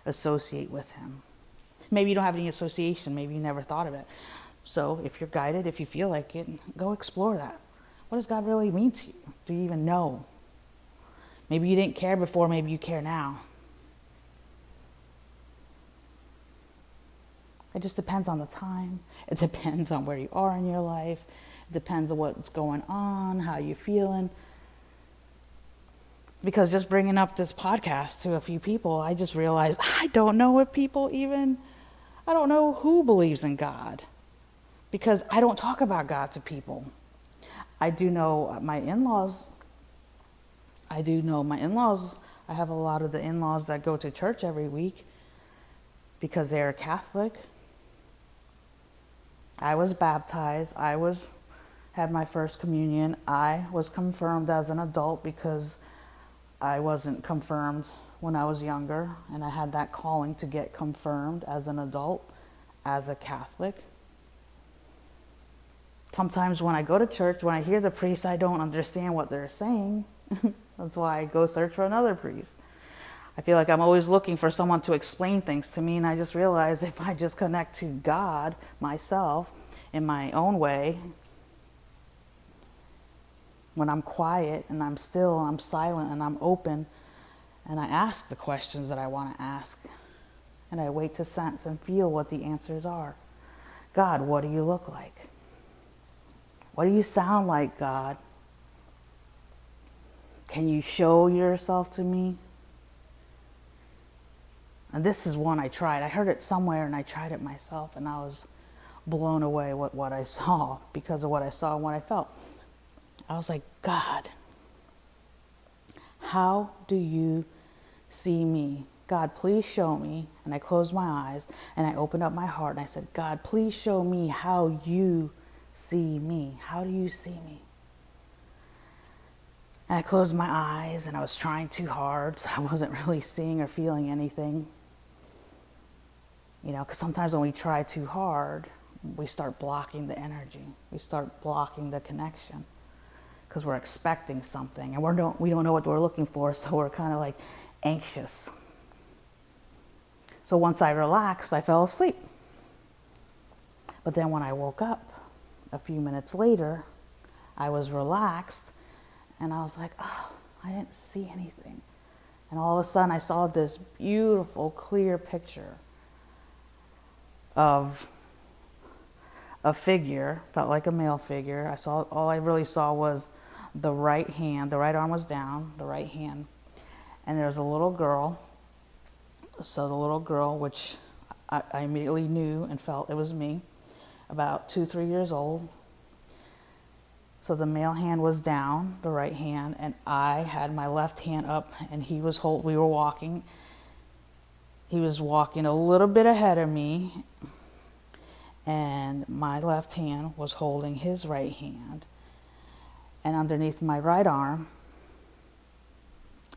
associate 0.07 0.71
with 0.71 0.93
Him? 0.93 1.23
Maybe 1.93 2.11
you 2.11 2.15
don't 2.17 2.25
have 2.25 2.35
any 2.35 2.49
association. 2.49 3.15
Maybe 3.15 3.35
you 3.35 3.41
never 3.41 3.63
thought 3.63 3.87
of 3.87 3.95
it. 3.95 4.07
So 4.65 5.01
if 5.05 5.21
you're 5.21 5.29
guided, 5.29 5.67
if 5.67 5.79
you 5.79 5.87
feel 5.87 6.09
like 6.09 6.35
it, 6.35 6.49
go 6.77 6.93
explore 6.93 7.37
that. 7.37 7.61
What 8.09 8.19
does 8.19 8.27
God 8.27 8.47
really 8.47 8.71
mean 8.71 8.91
to 8.93 9.07
you? 9.09 9.15
Do 9.47 9.55
you 9.55 9.63
even 9.65 9.85
know? 9.85 10.25
Maybe 11.51 11.69
you 11.69 11.77
didn't 11.77 11.97
care 11.97 12.17
before, 12.17 12.49
maybe 12.49 12.71
you 12.71 12.79
care 12.79 13.03
now. 13.03 13.41
It 17.75 17.83
just 17.83 17.97
depends 17.97 18.29
on 18.29 18.39
the 18.39 18.47
time. 18.47 19.01
It 19.29 19.39
depends 19.39 19.91
on 19.91 20.07
where 20.07 20.17
you 20.17 20.29
are 20.33 20.57
in 20.57 20.67
your 20.67 20.81
life. 20.81 21.25
It 21.69 21.73
depends 21.73 22.11
on 22.11 22.17
what's 22.17 22.49
going 22.49 22.83
on, 22.89 23.41
how 23.41 23.59
you're 23.59 23.77
feeling. 23.77 24.31
Because 26.45 26.71
just 26.71 26.89
bringing 26.89 27.19
up 27.19 27.37
this 27.37 27.53
podcast 27.53 28.23
to 28.23 28.35
a 28.35 28.41
few 28.41 28.59
people, 28.59 29.01
I 29.01 29.15
just 29.15 29.35
realized 29.35 29.81
I 30.01 30.09
don't 30.09 30.39
know 30.39 30.59
if 30.59 30.73
people 30.73 31.11
even, 31.13 31.59
I 32.27 32.35
don't 32.35 32.49
know 32.49 32.75
who 32.75 33.05
believes 33.05 33.45
in 33.45 33.57
God 33.57 34.03
because 34.91 35.25
I 35.31 35.41
don't 35.41 35.59
talk 35.59 35.81
about 35.81 36.07
God 36.07 36.33
to 36.33 36.41
people. 36.41 36.85
I 37.81 37.91
do 37.91 38.11
know 38.11 38.51
uh, 38.51 38.61
my 38.61 38.77
in 38.77 39.03
laws. 39.03 39.49
I 40.91 41.03
do 41.03 41.23
know 41.23 41.43
my 41.43 41.59
in 41.59 41.75
laws. 41.75 42.17
I 42.49 42.55
have 42.55 42.69
a 42.69 42.75
lot 42.75 43.03
of 43.03 43.13
the 43.13 43.21
in 43.21 43.41
laws 43.41 43.67
that 43.67 43.83
go 43.83 43.97
to 43.97 44.11
church 44.11 44.45
every 44.45 44.69
week 44.69 45.05
because 46.21 46.51
they 46.51 46.63
are 46.63 46.73
Catholic. 46.73 47.35
I 49.59 49.75
was 49.75 49.95
baptized. 49.95 50.77
I 50.77 50.97
was 50.97 51.27
had 51.93 52.11
my 52.11 52.25
first 52.25 52.61
communion. 52.61 53.17
I 53.27 53.67
was 53.73 53.91
confirmed 53.91 54.49
as 54.49 54.71
an 54.71 54.79
adult 54.79 55.23
because 55.23 55.79
I 56.61 56.81
wasn't 56.81 57.23
confirmed 57.23 57.87
when 58.23 58.35
I 58.35 58.47
was 58.47 58.63
younger, 58.63 59.11
and 59.31 59.45
I 59.45 59.51
had 59.51 59.73
that 59.73 59.93
calling 59.93 60.35
to 60.37 60.47
get 60.47 60.73
confirmed 60.73 61.45
as 61.45 61.69
an 61.69 61.79
adult, 61.79 62.25
as 62.87 63.11
a 63.11 63.15
Catholic 63.15 63.77
sometimes 66.13 66.61
when 66.63 66.75
I 66.75 66.83
go 66.83 66.99
to 66.99 67.07
church, 67.07 67.43
when 67.43 67.55
I 67.55 67.63
hear 67.63 67.81
the 67.81 67.91
priest, 67.91 68.25
I 68.25 68.37
don't 68.37 68.61
understand 68.61 69.15
what 69.15 69.31
they're 69.31 69.49
saying. 69.49 70.05
That's 70.79 70.97
why 70.97 71.21
I 71.21 71.25
go 71.25 71.47
search 71.47 71.73
for 71.73 71.85
another 71.85 72.15
priest. 72.15 72.55
I 73.37 73.41
feel 73.41 73.57
like 73.57 73.71
I'm 73.71 73.81
always 73.81 74.09
looking 74.09 74.37
for 74.37 74.51
someone 74.51 74.83
to 74.83 74.93
explain 74.93 75.41
things 75.41 75.71
to 75.71 75.83
me, 75.83 75.97
and 75.97 76.07
I 76.07 76.17
just 76.17 76.35
realize 76.35 76.83
if 76.83 77.01
I 77.01 77.15
just 77.15 77.37
connect 77.37 77.77
to 77.77 77.87
God 77.87 78.55
myself 78.79 79.51
in 79.93 80.07
my 80.07 80.31
own 80.33 80.59
way, 80.59 80.99
when 83.75 83.89
I'm 83.89 84.03
quiet 84.03 84.67
and 84.69 84.83
I'm 84.83 84.99
still 84.99 85.39
and 85.39 85.49
I'm 85.49 85.59
silent 85.59 86.13
and 86.13 86.23
I'm 86.23 86.37
open 86.43 86.87
and 87.69 87.79
I 87.79 87.87
ask 87.87 88.29
the 88.29 88.37
questions 88.37 88.89
that 88.89 88.99
I 88.99 89.07
want 89.07 89.37
to 89.37 89.43
ask 89.43 89.85
and 90.71 90.81
I 90.81 90.91
wait 90.91 91.15
to 91.17 91.25
sense 91.25 91.67
and 91.67 91.81
feel 91.81 92.11
what 92.11 92.31
the 92.31 92.45
answers 92.45 92.87
are. 92.87 93.15
God, 93.95 94.23
what 94.23 94.41
do 94.41 94.49
you 94.49 94.65
look 94.65 94.89
like? 94.89 95.29
What 96.75 96.87
do 96.87 96.91
you 96.91 97.03
sound 97.03 97.47
like, 97.47 97.79
God? 97.79 98.17
Can 100.49 100.69
you 100.69 100.81
show 100.81 101.27
yourself 101.27 101.91
to 101.93 102.03
me? 102.03 102.37
And 104.93 105.05
this 105.05 105.27
is 105.27 105.37
one 105.37 105.59
I 105.59 105.69
tried. 105.69 106.03
I 106.03 106.09
heard 106.09 106.29
it 106.29 106.43
somewhere 106.43 106.85
and 106.85 106.97
I 106.97 107.03
tried 107.03 107.33
it 107.33 107.41
myself 107.41 107.97
and 107.97 108.09
I 108.09 108.19
was 108.19 108.47
blown 109.07 109.43
away 109.43 109.75
with 109.75 109.95
what 109.95 110.13
I 110.13 110.25
saw 110.25 110.79
because 110.93 111.25
of 111.25 111.31
what 111.31 111.43
I 111.43 111.51
saw 111.51 111.75
and 111.75 111.85
what 111.85 111.95
I 111.95 112.01
felt. 112.01 112.29
I 113.29 113.37
was 113.37 113.49
like, 113.49 113.63
God, 113.83 114.29
how 116.23 116.71
do 116.89 116.97
you 116.97 117.45
see 118.09 118.45
me? 118.45 118.87
God, 119.07 119.35
please 119.35 119.67
show 119.67 119.99
me. 119.99 120.29
And 120.45 120.55
I 120.55 120.59
closed 120.59 120.95
my 120.95 121.05
eyes 121.05 121.49
and 121.77 121.87
I 121.87 121.95
opened 121.97 122.23
up 122.23 122.33
my 122.33 122.47
heart 122.47 122.77
and 122.77 122.83
I 122.83 122.87
said, 122.87 123.07
God, 123.13 123.43
please 123.43 123.75
show 123.75 124.03
me 124.03 124.29
how 124.29 124.81
you 124.85 125.31
see 125.75 126.19
me. 126.19 126.57
How 126.63 126.85
do 126.85 126.91
you 126.91 127.09
see 127.09 127.39
me? 127.45 127.61
And 129.89 129.99
I 129.99 130.03
closed 130.03 130.35
my 130.35 130.49
eyes 130.49 131.07
and 131.07 131.17
I 131.17 131.21
was 131.21 131.37
trying 131.37 131.69
too 131.69 131.89
hard, 131.89 132.39
so 132.39 132.49
I 132.57 132.61
wasn't 132.61 132.93
really 133.05 133.21
seeing 133.21 133.61
or 133.61 133.67
feeling 133.67 134.11
anything. 134.11 134.67
You 136.65 136.73
know, 136.73 136.85
because 136.85 136.99
sometimes 136.99 137.33
when 137.33 137.43
we 137.43 137.53
try 137.53 137.83
too 137.83 138.07
hard, 138.07 138.69
we 139.17 139.27
start 139.27 139.59
blocking 139.59 140.07
the 140.07 140.19
energy, 140.19 140.65
we 140.93 140.99
start 140.99 141.43
blocking 141.43 141.91
the 141.91 142.01
connection 142.01 142.65
because 143.53 143.67
we're 143.67 143.77
expecting 143.77 144.43
something 144.43 144.95
and 144.95 145.03
we 145.03 145.15
don't, 145.15 145.39
we 145.39 145.51
don't 145.51 145.63
know 145.63 145.75
what 145.75 145.87
we're 145.87 146.01
looking 146.01 146.25
for, 146.25 146.55
so 146.55 146.75
we're 146.75 146.89
kind 146.89 147.13
of 147.13 147.21
like 147.21 147.35
anxious. 147.83 148.51
So 150.45 150.57
once 150.57 150.81
I 150.81 150.93
relaxed, 150.93 151.53
I 151.53 151.61
fell 151.61 151.85
asleep. 151.85 152.17
But 154.05 154.15
then 154.15 154.31
when 154.31 154.43
I 154.43 154.55
woke 154.55 154.81
up 154.81 155.13
a 155.71 155.79
few 155.79 156.01
minutes 156.01 156.35
later, 156.35 156.85
I 157.59 157.69
was 157.69 157.91
relaxed 157.91 158.71
and 159.39 159.53
I 159.53 159.63
was 159.63 159.77
like, 159.77 159.93
oh, 159.99 160.33
I 160.65 160.71
didn't 160.71 160.95
see 160.95 161.31
anything. 161.31 161.83
And 162.51 162.59
all 162.59 162.79
of 162.79 162.85
a 162.87 162.89
sudden, 162.89 163.11
I 163.11 163.19
saw 163.19 163.49
this 163.49 163.77
beautiful, 163.77 164.71
clear 164.71 165.19
picture 165.19 165.77
of 167.55 168.07
a 169.63 169.75
figure, 169.75 170.41
felt 170.53 170.71
like 170.71 170.87
a 170.87 170.91
male 170.91 171.19
figure. 171.19 171.69
I 171.71 171.77
saw 171.77 172.03
all 172.11 172.31
I 172.31 172.37
really 172.37 172.65
saw 172.65 172.95
was 172.95 173.29
the 173.75 173.93
right 173.93 174.29
hand, 174.29 174.71
the 174.71 174.79
right 174.79 174.95
arm 174.95 175.11
was 175.11 175.25
down, 175.25 175.73
the 175.79 175.85
right 175.85 176.09
hand, 176.09 176.47
and 177.27 177.39
there 177.39 177.47
was 177.47 177.57
a 177.57 177.63
little 177.63 177.91
girl. 177.91 178.41
So 179.61 179.89
the 179.89 179.95
little 179.95 180.21
girl, 180.21 180.59
which 180.59 180.97
I, 181.49 181.63
I 181.73 181.81
immediately 181.83 182.29
knew 182.29 182.65
and 182.65 182.81
felt 182.81 183.11
it 183.11 183.15
was 183.15 183.33
me, 183.33 183.63
about 184.29 184.69
two, 184.69 184.85
three 184.85 185.07
years 185.07 185.33
old. 185.33 185.69
So 187.41 187.55
the 187.55 187.67
male 187.67 187.95
hand 187.95 188.23
was 188.23 188.41
down, 188.41 188.99
the 189.03 189.11
right 189.11 189.33
hand, 189.33 189.77
and 189.79 189.95
I 190.07 190.41
had 190.41 190.73
my 190.73 190.87
left 190.87 191.21
hand 191.21 191.47
up, 191.47 191.73
and 191.91 192.03
he 192.03 192.21
was 192.21 192.39
hold. 192.39 192.65
We 192.65 192.77
were 192.77 192.87
walking. 192.87 193.43
He 194.89 195.01
was 195.01 195.21
walking 195.21 195.67
a 195.67 195.75
little 195.75 196.07
bit 196.07 196.27
ahead 196.27 196.59
of 196.59 196.69
me, 196.69 197.25
and 198.67 199.29
my 199.29 199.59
left 199.59 199.95
hand 199.95 200.35
was 200.37 200.53
holding 200.53 200.97
his 200.97 201.25
right 201.25 201.53
hand 201.53 202.05
and 203.25 203.37
underneath 203.37 203.83
my 203.83 203.99
right 203.99 204.27
arm, 204.27 204.69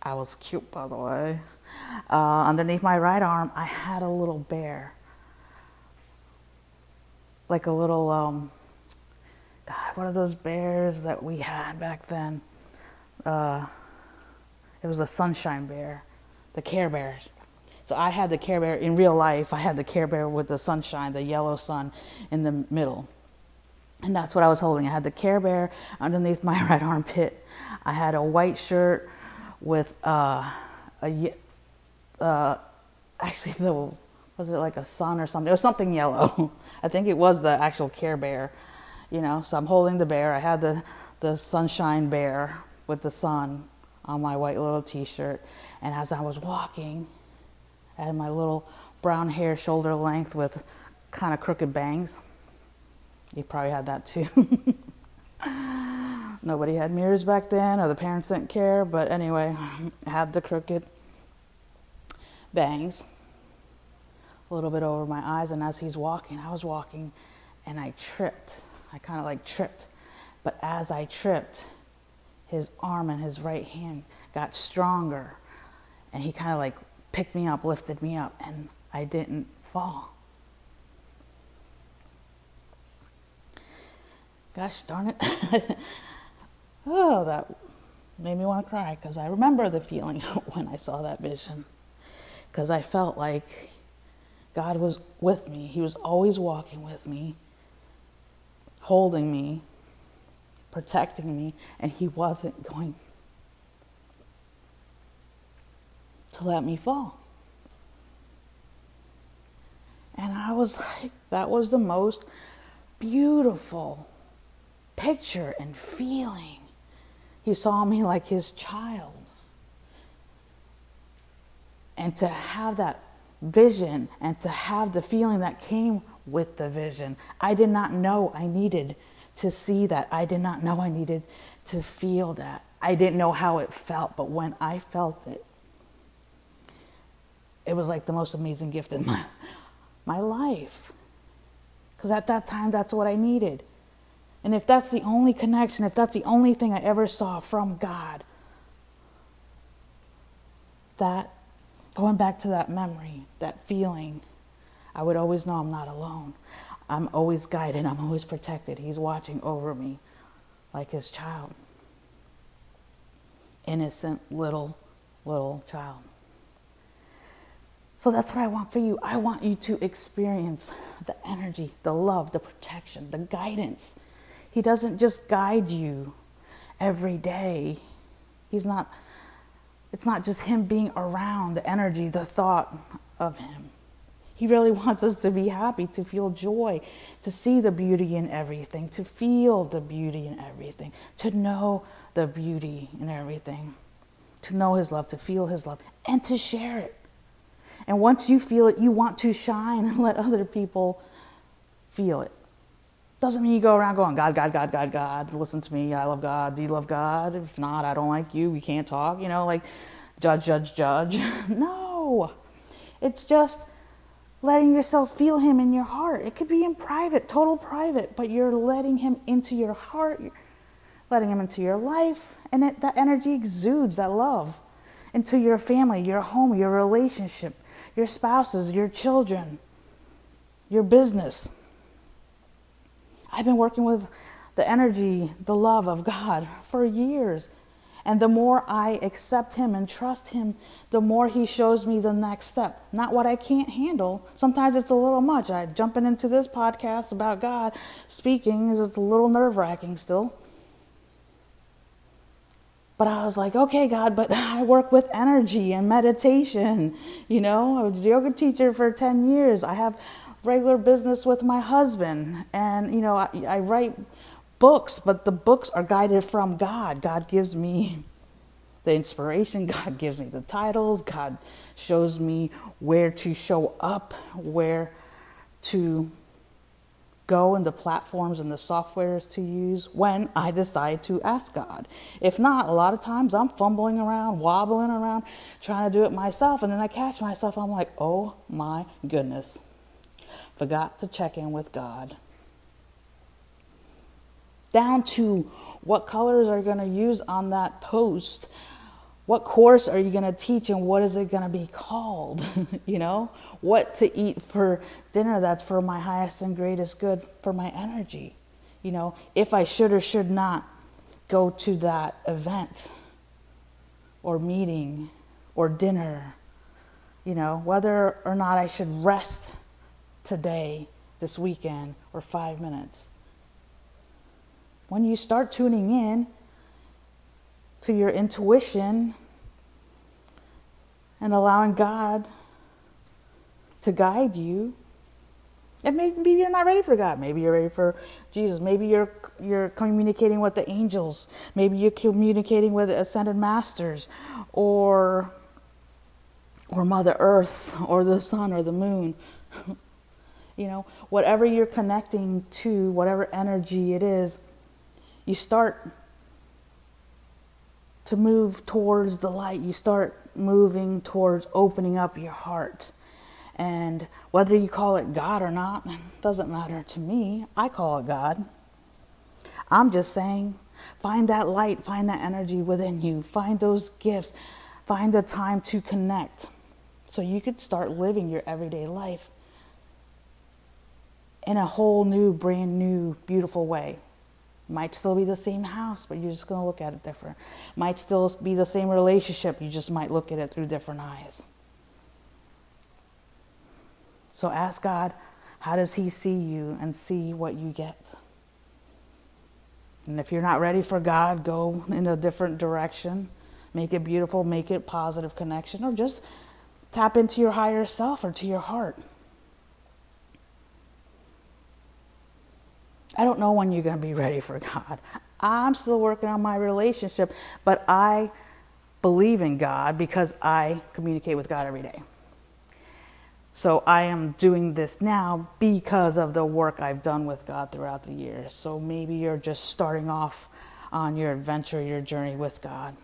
I 0.01 0.13
was 0.13 0.35
cute 0.35 0.69
by 0.71 0.87
the 0.87 0.95
way. 0.95 1.39
Uh, 2.09 2.45
underneath 2.45 2.83
my 2.83 2.97
right 2.97 3.21
arm, 3.21 3.51
I 3.55 3.65
had 3.65 4.01
a 4.01 4.09
little 4.09 4.39
bear, 4.39 4.93
like 7.49 7.67
a 7.67 7.71
little, 7.71 8.09
um, 8.09 8.51
God, 9.65 9.91
what 9.95 10.05
are 10.05 10.13
those 10.13 10.35
bears 10.35 11.01
that 11.03 11.21
we 11.21 11.37
had 11.37 11.79
back 11.79 12.05
then? 12.07 12.41
Uh, 13.25 13.65
it 14.83 14.87
was 14.87 14.99
the 14.99 15.07
Sunshine 15.07 15.65
Bear, 15.65 16.03
the 16.53 16.61
Care 16.61 16.89
Bear. 16.89 17.17
So 17.85 17.95
I 17.95 18.09
had 18.09 18.29
the 18.29 18.37
Care 18.37 18.59
Bear 18.59 18.75
in 18.75 18.95
real 18.95 19.15
life. 19.15 19.53
I 19.53 19.57
had 19.57 19.75
the 19.75 19.83
Care 19.83 20.05
Bear 20.05 20.29
with 20.29 20.47
the 20.47 20.57
sunshine, 20.57 21.13
the 21.13 21.23
yellow 21.23 21.55
sun 21.55 21.91
in 22.29 22.43
the 22.43 22.65
middle. 22.69 23.07
And 24.01 24.15
that's 24.15 24.35
what 24.35 24.43
I 24.43 24.47
was 24.47 24.59
holding. 24.59 24.87
I 24.87 24.91
had 24.91 25.03
the 25.03 25.11
Care 25.11 25.39
Bear 25.39 25.71
underneath 25.99 26.43
my 26.43 26.65
right 26.69 26.81
armpit. 26.81 27.43
I 27.85 27.93
had 27.93 28.15
a 28.15 28.21
white 28.21 28.57
shirt 28.57 29.09
with 29.61 29.95
uh, 30.03 30.51
a 31.01 31.33
uh, 32.19 32.57
actually 33.19 33.53
the 33.53 33.91
was 34.37 34.49
it 34.49 34.57
like 34.57 34.75
a 34.75 34.83
sun 34.83 35.21
or 35.21 35.27
something? 35.27 35.47
It 35.47 35.51
was 35.51 35.61
something 35.61 35.93
yellow. 35.93 36.51
I 36.83 36.89
think 36.89 37.07
it 37.07 37.17
was 37.17 37.41
the 37.41 37.49
actual 37.61 37.89
Care 37.89 38.17
Bear. 38.17 38.51
You 39.09 39.21
know, 39.21 39.41
so 39.41 39.57
I'm 39.57 39.67
holding 39.67 39.97
the 39.97 40.05
bear. 40.05 40.33
I 40.33 40.39
had 40.39 40.61
the 40.61 40.83
the 41.19 41.37
sunshine 41.37 42.09
bear 42.09 42.57
with 42.87 43.01
the 43.01 43.11
sun 43.11 43.65
on 44.03 44.21
my 44.21 44.35
white 44.35 44.59
little 44.59 44.81
T-shirt, 44.81 45.41
and 45.81 45.93
as 45.93 46.11
I 46.11 46.21
was 46.21 46.37
walking, 46.37 47.07
I 47.97 48.03
had 48.03 48.15
my 48.15 48.29
little 48.29 48.67
brown 49.01 49.29
hair 49.29 49.55
shoulder 49.55 49.95
length 49.95 50.35
with 50.35 50.63
kind 51.11 51.33
of 51.33 51.39
crooked 51.39 51.71
bangs. 51.71 52.19
You 53.35 53.43
probably 53.43 53.71
had 53.71 53.85
that 53.87 54.05
too. 54.05 54.27
Nobody 56.41 56.75
had 56.75 56.91
mirrors 56.91 57.25
back 57.25 57.49
then, 57.49 57.79
or 57.79 57.87
the 57.87 57.95
parents 57.95 58.29
didn't 58.29 58.47
care, 58.47 58.85
but 58.85 59.11
anyway, 59.11 59.55
had 60.07 60.31
the 60.31 60.41
crooked 60.41 60.85
bangs 62.53 63.03
a 64.49 64.53
little 64.53 64.69
bit 64.69 64.83
over 64.83 65.05
my 65.05 65.21
eyes. 65.23 65.51
And 65.51 65.61
as 65.61 65.79
he's 65.79 65.97
walking, 65.97 66.39
I 66.39 66.51
was 66.51 66.63
walking 66.63 67.11
and 67.65 67.79
I 67.79 67.93
tripped. 67.97 68.61
I 68.93 68.99
kind 68.99 69.19
of 69.19 69.25
like 69.25 69.43
tripped. 69.43 69.87
But 70.43 70.57
as 70.61 70.91
I 70.91 71.05
tripped, 71.05 71.65
his 72.47 72.71
arm 72.79 73.09
and 73.09 73.21
his 73.21 73.41
right 73.41 73.65
hand 73.65 74.03
got 74.33 74.55
stronger. 74.55 75.35
And 76.13 76.23
he 76.23 76.31
kind 76.31 76.51
of 76.51 76.59
like 76.59 76.75
picked 77.11 77.35
me 77.35 77.47
up, 77.47 77.65
lifted 77.65 78.01
me 78.01 78.15
up, 78.15 78.39
and 78.45 78.69
I 78.93 79.03
didn't 79.05 79.47
fall. 79.63 80.14
Gosh 84.55 84.83
darn 84.83 85.09
it. 85.09 85.15
oh, 86.87 87.25
that 87.25 87.53
made 88.17 88.37
me 88.37 88.45
want 88.45 88.65
to 88.65 88.69
cry 88.69 88.97
because 88.99 89.17
I 89.17 89.27
remember 89.27 89.69
the 89.69 89.81
feeling 89.81 90.21
when 90.53 90.69
I 90.69 90.77
saw 90.77 91.01
that 91.01 91.19
vision. 91.19 91.65
Because 92.49 92.69
I 92.69 92.81
felt 92.81 93.17
like 93.17 93.71
God 94.53 94.77
was 94.77 95.01
with 95.19 95.49
me. 95.49 95.67
He 95.67 95.81
was 95.81 95.95
always 95.95 96.39
walking 96.39 96.83
with 96.83 97.05
me, 97.05 97.35
holding 98.79 99.29
me, 99.29 99.61
protecting 100.71 101.35
me, 101.35 101.53
and 101.77 101.91
He 101.91 102.07
wasn't 102.07 102.63
going 102.63 102.95
to 106.31 106.45
let 106.45 106.63
me 106.63 106.77
fall. 106.77 107.19
And 110.17 110.31
I 110.31 110.53
was 110.53 110.79
like, 110.79 111.11
that 111.29 111.49
was 111.49 111.71
the 111.71 111.77
most 111.77 112.23
beautiful 112.99 114.07
picture 114.95 115.53
and 115.59 115.75
feeling. 115.75 116.59
He 117.43 117.53
saw 117.53 117.85
me 117.85 118.03
like 118.03 118.27
his 118.27 118.51
child. 118.51 119.13
And 121.97 122.15
to 122.17 122.27
have 122.27 122.77
that 122.77 123.01
vision 123.41 124.09
and 124.19 124.39
to 124.41 124.49
have 124.49 124.93
the 124.93 125.01
feeling 125.01 125.39
that 125.39 125.61
came 125.61 126.01
with 126.25 126.57
the 126.57 126.69
vision, 126.69 127.17
I 127.39 127.53
did 127.53 127.69
not 127.69 127.93
know 127.93 128.31
I 128.33 128.47
needed 128.47 128.95
to 129.37 129.51
see 129.51 129.85
that. 129.87 130.07
I 130.11 130.25
did 130.25 130.39
not 130.39 130.63
know 130.63 130.79
I 130.79 130.89
needed 130.89 131.23
to 131.65 131.81
feel 131.81 132.33
that. 132.33 132.63
I 132.81 132.95
didn't 132.95 133.17
know 133.17 133.31
how 133.31 133.59
it 133.59 133.73
felt, 133.73 134.15
but 134.15 134.29
when 134.29 134.55
I 134.59 134.79
felt 134.79 135.25
it, 135.27 135.45
it 137.65 137.73
was 137.73 137.87
like 137.87 138.05
the 138.05 138.13
most 138.13 138.33
amazing 138.33 138.71
gift 138.71 138.93
in 138.93 139.05
my, 139.05 139.23
my 140.05 140.19
life. 140.19 140.93
Because 141.97 142.11
at 142.11 142.27
that 142.27 142.45
time, 142.45 142.71
that's 142.71 142.93
what 142.93 143.07
I 143.07 143.15
needed. 143.15 143.63
And 144.45 144.55
if 144.55 144.67
that's 144.67 144.89
the 144.89 145.01
only 145.01 145.33
connection, 145.33 145.85
if 145.85 145.95
that's 145.95 146.13
the 146.13 146.23
only 146.23 146.53
thing 146.53 146.71
I 146.71 146.79
ever 146.79 147.07
saw 147.07 147.41
from 147.41 147.77
God, 147.77 148.23
that, 150.97 151.31
going 151.95 152.15
back 152.17 152.39
to 152.39 152.49
that 152.49 152.69
memory, 152.69 153.25
that 153.39 153.67
feeling, 153.67 154.21
I 154.95 155.03
would 155.03 155.17
always 155.17 155.47
know 155.47 155.55
I'm 155.55 155.71
not 155.71 155.87
alone. 155.89 156.35
I'm 156.89 157.09
always 157.13 157.47
guided, 157.47 157.85
I'm 157.87 157.99
always 157.99 158.23
protected. 158.23 158.79
He's 158.79 158.99
watching 158.99 159.41
over 159.41 159.75
me 159.75 159.99
like 160.73 160.91
his 160.91 161.11
child. 161.11 161.53
innocent 163.67 164.21
little, 164.31 164.77
little 165.25 165.63
child. 165.69 165.99
So 167.99 168.11
that's 168.11 168.35
what 168.35 168.43
I 168.43 168.47
want 168.47 168.71
for 168.71 168.79
you. 168.79 168.99
I 169.01 169.17
want 169.17 169.43
you 169.43 169.55
to 169.55 169.83
experience 169.83 170.71
the 171.05 171.15
energy, 171.27 171.73
the 171.83 171.93
love, 171.93 172.31
the 172.31 172.39
protection, 172.39 173.11
the 173.11 173.17
guidance. 173.19 173.99
He 174.55 174.61
doesn't 174.61 174.99
just 174.99 175.27
guide 175.27 175.67
you 175.67 176.13
every 176.79 177.17
day. 177.17 177.77
He's 178.49 178.65
not 178.65 178.89
it's 179.91 180.05
not 180.05 180.23
just 180.23 180.41
him 180.43 180.63
being 180.63 180.91
around, 180.95 181.55
the 181.55 181.69
energy, 181.69 182.07
the 182.07 182.23
thought 182.23 182.73
of 183.19 183.37
him. 183.37 183.69
He 184.33 184.47
really 184.47 184.71
wants 184.85 185.03
us 185.03 185.17
to 185.17 185.31
be 185.31 185.49
happy, 185.49 185.87
to 185.87 186.05
feel 186.05 186.29
joy, 186.29 186.79
to 187.23 187.31
see 187.31 187.59
the 187.59 187.71
beauty 187.71 188.15
in 188.15 188.29
everything, 188.29 188.87
to 188.89 189.03
feel 189.03 189.65
the 189.65 189.81
beauty 189.81 190.25
in 190.25 190.39
everything, 190.39 190.93
to 191.17 191.31
know 191.31 191.83
the 192.13 192.25
beauty 192.25 192.89
in 192.97 193.09
everything, 193.09 193.73
to 194.43 194.55
know 194.55 194.75
His 194.75 194.89
love, 194.89 195.07
to 195.09 195.17
feel 195.17 195.47
His 195.47 195.67
love, 195.67 195.79
and 196.07 196.23
to 196.23 196.37
share 196.37 196.77
it. 196.77 196.95
And 197.87 197.99
once 197.99 198.29
you 198.29 198.39
feel 198.39 198.67
it, 198.67 198.77
you 198.77 198.89
want 198.89 199.17
to 199.17 199.33
shine 199.33 199.83
and 199.83 199.99
let 199.99 200.15
other 200.15 200.45
people 200.45 201.01
feel 201.91 202.21
it. 202.21 202.31
Doesn't 203.25 203.41
mean 203.41 203.53
you 203.53 203.59
go 203.59 203.75
around 203.75 203.95
going, 203.95 204.15
God, 204.15 204.35
God, 204.35 204.53
God, 204.53 204.71
God, 204.71 204.91
God, 204.91 205.33
listen 205.33 205.59
to 205.59 205.73
me, 205.73 205.95
I 205.95 206.05
love 206.05 206.21
God, 206.21 206.55
do 206.55 206.61
you 206.61 206.67
love 206.67 206.85
God? 206.85 207.33
If 207.33 207.57
not, 207.57 207.83
I 207.83 207.95
don't 207.95 208.09
like 208.09 208.35
you, 208.35 208.51
we 208.51 208.61
can't 208.61 208.87
talk, 208.87 209.19
you 209.19 209.27
know, 209.27 209.47
like 209.47 209.63
judge, 210.19 210.45
judge, 210.45 210.75
judge. 210.75 211.17
no. 211.49 212.33
It's 213.01 213.23
just 213.23 213.67
letting 214.43 214.75
yourself 214.75 215.17
feel 215.17 215.39
Him 215.39 215.59
in 215.59 215.73
your 215.73 215.85
heart. 215.85 216.23
It 216.23 216.35
could 216.35 216.47
be 216.47 216.63
in 216.63 216.75
private, 216.75 217.27
total 217.27 217.57
private, 217.57 218.15
but 218.15 218.29
you're 218.29 218.53
letting 218.53 218.97
Him 218.97 219.19
into 219.25 219.55
your 219.55 219.73
heart, 219.73 220.21
letting 221.09 221.31
Him 221.31 221.39
into 221.39 221.63
your 221.63 221.77
life, 221.77 222.37
and 222.51 222.63
it, 222.63 222.81
that 222.81 222.95
energy 222.95 223.33
exudes 223.33 223.95
that 223.95 224.11
love 224.11 224.59
into 225.15 225.39
your 225.39 225.57
family, 225.57 225.99
your 225.99 226.21
home, 226.21 226.55
your 226.55 226.69
relationship, 226.69 227.55
your 227.95 228.05
spouses, 228.05 228.71
your 228.71 228.87
children, 228.87 229.57
your 230.69 230.83
business. 230.83 231.59
I've 233.35 233.45
been 233.45 233.57
working 233.57 233.83
with 233.83 234.07
the 234.55 234.67
energy, 234.67 235.31
the 235.43 235.55
love 235.55 235.87
of 235.87 236.05
God 236.05 236.47
for 236.63 236.85
years. 236.85 237.49
And 238.05 238.21
the 238.21 238.27
more 238.27 238.63
I 238.67 238.99
accept 239.01 239.55
Him 239.55 239.75
and 239.75 239.89
trust 239.89 240.29
Him, 240.29 240.55
the 240.91 241.01
more 241.01 241.27
He 241.27 241.45
shows 241.45 241.85
me 241.85 241.99
the 241.99 242.13
next 242.13 242.47
step. 242.47 242.81
Not 242.93 243.13
what 243.13 243.25
I 243.25 243.35
can't 243.35 243.69
handle. 243.69 244.25
Sometimes 244.37 244.75
it's 244.75 244.91
a 244.91 244.95
little 244.95 245.21
much. 245.21 245.49
I 245.49 245.65
jumping 245.65 246.05
into 246.05 246.27
this 246.27 246.47
podcast 246.47 247.11
about 247.11 247.41
God 247.41 247.73
speaking 248.07 248.71
it's 248.77 248.95
a 248.95 249.01
little 249.01 249.27
nerve 249.27 249.57
wracking 249.57 249.97
still. 249.97 250.33
But 252.97 253.09
I 253.09 253.25
was 253.25 253.35
like, 253.35 253.55
okay, 253.55 253.87
God, 253.87 254.15
but 254.15 254.31
I 254.31 254.63
work 254.63 254.91
with 254.91 255.09
energy 255.13 255.73
and 255.73 255.89
meditation. 255.89 256.95
You 257.27 257.41
know, 257.41 257.79
I 257.79 257.81
was 257.89 258.05
a 258.05 258.09
yoga 258.09 258.31
teacher 258.31 258.71
for 258.71 258.91
10 258.91 259.29
years. 259.29 259.63
I 259.63 259.73
have 259.73 259.99
regular 260.45 260.77
business 260.77 261.25
with 261.25 261.43
my 261.43 261.59
husband. 261.59 262.45
And, 262.53 262.93
you 262.93 263.01
know, 263.01 263.15
I, 263.15 263.29
I 263.47 263.59
write 263.59 263.95
books, 264.59 264.99
but 264.99 265.25
the 265.25 265.31
books 265.31 265.69
are 265.71 265.83
guided 265.83 266.23
from 266.23 266.57
God. 266.57 267.01
God 267.01 267.27
gives 267.27 267.55
me 267.55 268.03
the 268.83 268.93
inspiration, 268.93 269.65
God 269.83 269.97
gives 269.97 270.19
me 270.19 270.25
the 270.27 270.41
titles, 270.41 271.01
God 271.01 271.37
shows 271.75 272.19
me 272.19 272.51
where 272.79 273.11
to 273.11 273.33
show 273.33 273.73
up, 273.79 274.13
where 274.35 274.91
to 275.63 276.11
go 277.27 277.55
and 277.55 277.65
the 277.65 277.71
platforms 277.71 278.39
and 278.39 278.51
the 278.51 278.55
softwares 278.55 279.31
to 279.31 279.41
use 279.41 279.89
when 279.93 280.29
I 280.35 280.51
decide 280.51 281.01
to 281.03 281.21
ask 281.23 281.53
God. 281.53 281.87
If 282.21 282.37
not, 282.37 282.69
a 282.69 282.71
lot 282.71 282.93
of 282.93 283.01
times 283.01 283.33
I'm 283.33 283.49
fumbling 283.49 283.99
around, 283.99 284.39
wobbling 284.39 284.91
around, 284.91 285.23
trying 285.61 285.91
to 285.91 285.97
do 285.97 286.05
it 286.05 286.11
myself, 286.11 286.61
and 286.61 286.71
then 286.71 286.79
I 286.79 286.87
catch 286.87 287.21
myself, 287.21 287.57
I'm 287.57 287.71
like, 287.71 287.89
oh 287.97 288.35
my 288.47 288.85
goodness, 289.07 289.59
forgot 290.57 290.99
to 290.99 291.07
check 291.07 291.37
in 291.37 291.51
with 291.51 291.71
God. 291.71 292.15
Down 294.71 295.03
to 295.03 295.49
what 295.85 296.05
colors 296.07 296.47
are 296.47 296.57
you 296.57 296.63
going 296.63 296.79
to 296.79 296.85
use 296.85 297.21
on 297.21 297.51
that 297.51 297.79
post? 297.79 298.49
What 299.25 299.43
course 299.43 299.87
are 299.87 299.97
you 299.97 300.11
going 300.11 300.23
to 300.23 300.37
teach 300.37 300.69
and 300.69 300.81
what 300.81 301.01
is 301.01 301.15
it 301.15 301.31
going 301.31 301.43
to 301.43 301.57
be 301.57 301.67
called? 301.71 302.43
You 302.85 302.99
know 302.99 303.31
what 303.61 303.95
to 303.95 304.15
eat 304.15 304.41
for 304.41 304.81
dinner 305.11 305.39
that's 305.39 305.63
for 305.63 305.81
my 305.81 305.99
highest 305.99 306.41
and 306.43 306.55
greatest 306.55 306.99
good 306.99 307.25
for 307.41 307.51
my 307.51 307.71
energy. 307.75 308.35
You 308.83 308.91
know 308.91 309.15
if 309.33 309.53
i 309.53 309.63
should 309.63 309.91
or 309.91 310.01
should 310.01 310.29
not 310.29 310.67
go 311.27 311.49
to 311.49 311.77
that 311.77 312.15
event 312.27 312.91
or 314.21 314.37
meeting 314.37 315.09
or 315.55 315.67
dinner. 315.67 316.35
You 317.23 317.33
know 317.33 317.61
whether 317.65 318.17
or 318.23 318.35
not 318.35 318.59
i 318.59 318.67
should 318.67 319.03
rest 319.03 319.51
today 320.25 320.89
this 321.19 321.39
weekend 321.39 321.95
or 322.11 322.19
5 322.19 322.59
minutes 322.59 323.07
when 324.87 325.03
you 325.03 325.15
start 325.15 325.51
tuning 325.51 325.91
in 325.91 326.27
to 327.81 327.93
your 327.93 328.09
intuition 328.09 329.15
and 331.19 331.33
allowing 331.33 331.73
God 331.73 332.27
to 333.81 333.91
guide 333.91 334.35
you, 334.35 334.73
and 335.83 335.95
maybe 335.95 336.31
you're 336.31 336.49
not 336.49 336.65
ready 336.65 336.81
for 336.81 336.95
God. 336.95 337.19
Maybe 337.19 337.41
you're 337.41 337.51
ready 337.51 337.69
for 337.69 337.95
Jesus. 338.31 338.59
Maybe 338.59 338.87
you're 338.87 339.11
you're 339.39 339.69
communicating 339.69 340.39
with 340.39 340.55
the 340.55 340.67
angels. 340.69 341.27
Maybe 341.53 341.77
you're 341.77 341.91
communicating 341.91 342.73
with 342.73 342.89
ascended 342.89 343.35
masters, 343.35 344.09
or 344.51 345.31
or 346.69 346.85
Mother 346.85 347.15
Earth, 347.19 347.79
or 347.81 348.03
the 348.03 348.19
sun, 348.19 348.51
or 348.51 348.63
the 348.63 348.71
moon. 348.71 349.13
you 350.55 350.67
know, 350.67 350.85
whatever 351.09 351.45
you're 351.45 351.65
connecting 351.65 352.45
to, 352.49 352.91
whatever 352.91 353.33
energy 353.33 353.93
it 353.93 354.01
is, 354.01 354.37
you 355.25 355.35
start 355.35 355.91
to 358.05 358.15
move 358.15 358.65
towards 358.65 359.17
the 359.17 359.29
light. 359.29 359.59
You 359.59 359.73
start 359.73 360.17
moving 360.35 361.01
towards 361.01 361.47
opening 361.53 361.97
up 361.97 362.17
your 362.17 362.31
heart. 362.31 362.91
And 363.55 364.07
whether 364.31 364.55
you 364.55 364.67
call 364.67 364.97
it 364.97 365.13
God 365.13 365.41
or 365.41 365.51
not 365.51 365.87
doesn't 366.21 366.49
matter 366.49 366.83
to 366.83 366.99
me. 366.99 367.45
I 367.57 367.69
call 367.69 367.99
it 367.99 368.07
God. 368.07 368.45
I'm 369.69 369.91
just 369.91 370.13
saying, 370.13 370.55
find 371.01 371.27
that 371.29 371.47
light, 371.47 371.83
find 371.83 372.07
that 372.07 372.21
energy 372.21 372.61
within 372.61 373.01
you, 373.01 373.23
find 373.23 373.59
those 373.59 373.89
gifts, 373.89 374.31
find 374.85 375.11
the 375.11 375.23
time 375.23 375.59
to 375.61 375.81
connect 375.81 376.45
so 377.09 377.21
you 377.21 377.41
could 377.41 377.59
start 377.59 377.89
living 377.91 378.29
your 378.29 378.43
everyday 378.45 378.85
life 378.85 379.29
in 381.47 381.57
a 381.57 381.65
whole 381.65 382.05
new, 382.05 382.33
brand 382.33 382.79
new, 382.79 383.15
beautiful 383.25 383.67
way. 383.67 383.99
Might 384.67 384.95
still 384.95 385.15
be 385.15 385.25
the 385.25 385.35
same 385.35 385.63
house, 385.63 386.05
but 386.05 386.17
you're 386.17 386.31
just 386.31 386.47
going 386.47 386.59
to 386.59 386.65
look 386.65 386.81
at 386.81 386.93
it 386.93 387.03
different. 387.03 387.37
Might 387.75 387.99
still 387.99 388.35
be 388.41 388.55
the 388.55 388.65
same 388.65 388.89
relationship, 388.89 389.61
you 389.61 389.69
just 389.69 389.91
might 389.91 390.09
look 390.09 390.31
at 390.31 390.39
it 390.39 390.49
through 390.49 390.65
different 390.65 391.01
eyes. 391.01 391.43
So 394.33 394.49
ask 394.49 394.81
God, 394.81 395.13
how 395.59 395.75
does 395.75 395.93
He 395.93 396.09
see 396.09 396.33
you 396.33 396.77
and 396.81 396.95
see 396.95 397.33
what 397.33 397.55
you 397.55 397.71
get? 397.71 398.15
And 400.07 400.19
if 400.19 400.31
you're 400.31 400.41
not 400.41 400.59
ready 400.59 400.81
for 400.81 400.99
God, 400.99 401.43
go 401.43 401.85
in 401.87 402.05
a 402.07 402.15
different 402.15 402.57
direction. 402.57 403.29
Make 403.73 403.93
it 403.93 404.03
beautiful, 404.03 404.43
make 404.43 404.71
it 404.71 404.85
positive 404.87 405.35
connection, 405.35 405.83
or 405.83 405.91
just 405.91 406.21
tap 406.91 407.17
into 407.17 407.41
your 407.41 407.51
higher 407.51 407.85
self 407.85 408.23
or 408.23 408.31
to 408.31 408.45
your 408.45 408.59
heart. 408.59 408.97
I 413.17 413.23
don't 413.23 413.39
know 413.39 413.51
when 413.53 413.71
you're 413.71 413.83
going 413.83 413.99
to 413.99 414.01
be 414.01 414.13
ready 414.13 414.39
for 414.39 414.59
God. 414.59 414.99
I'm 415.39 415.75
still 415.75 415.99
working 415.99 416.29
on 416.29 416.41
my 416.41 416.55
relationship, 416.55 417.31
but 417.63 417.83
I 417.87 418.31
believe 419.01 419.41
in 419.41 419.57
God 419.57 419.97
because 419.97 420.33
I 420.41 420.81
communicate 420.93 421.37
with 421.37 421.47
God 421.47 421.67
every 421.67 421.81
day. 421.81 422.01
So 423.53 423.83
I 423.87 424.03
am 424.03 424.33
doing 424.33 424.73
this 424.73 425.01
now 425.01 425.47
because 425.59 426.17
of 426.17 426.33
the 426.33 426.43
work 426.43 426.81
I've 426.81 427.01
done 427.01 427.25
with 427.25 427.45
God 427.45 427.71
throughout 427.71 428.03
the 428.03 428.11
years. 428.11 428.53
So 428.53 428.79
maybe 428.79 429.15
you're 429.15 429.37
just 429.37 429.69
starting 429.69 430.09
off 430.09 430.49
on 430.91 431.15
your 431.15 431.31
adventure, 431.31 431.81
your 431.81 432.01
journey 432.01 432.35
with 432.35 432.61
God. 432.61 432.95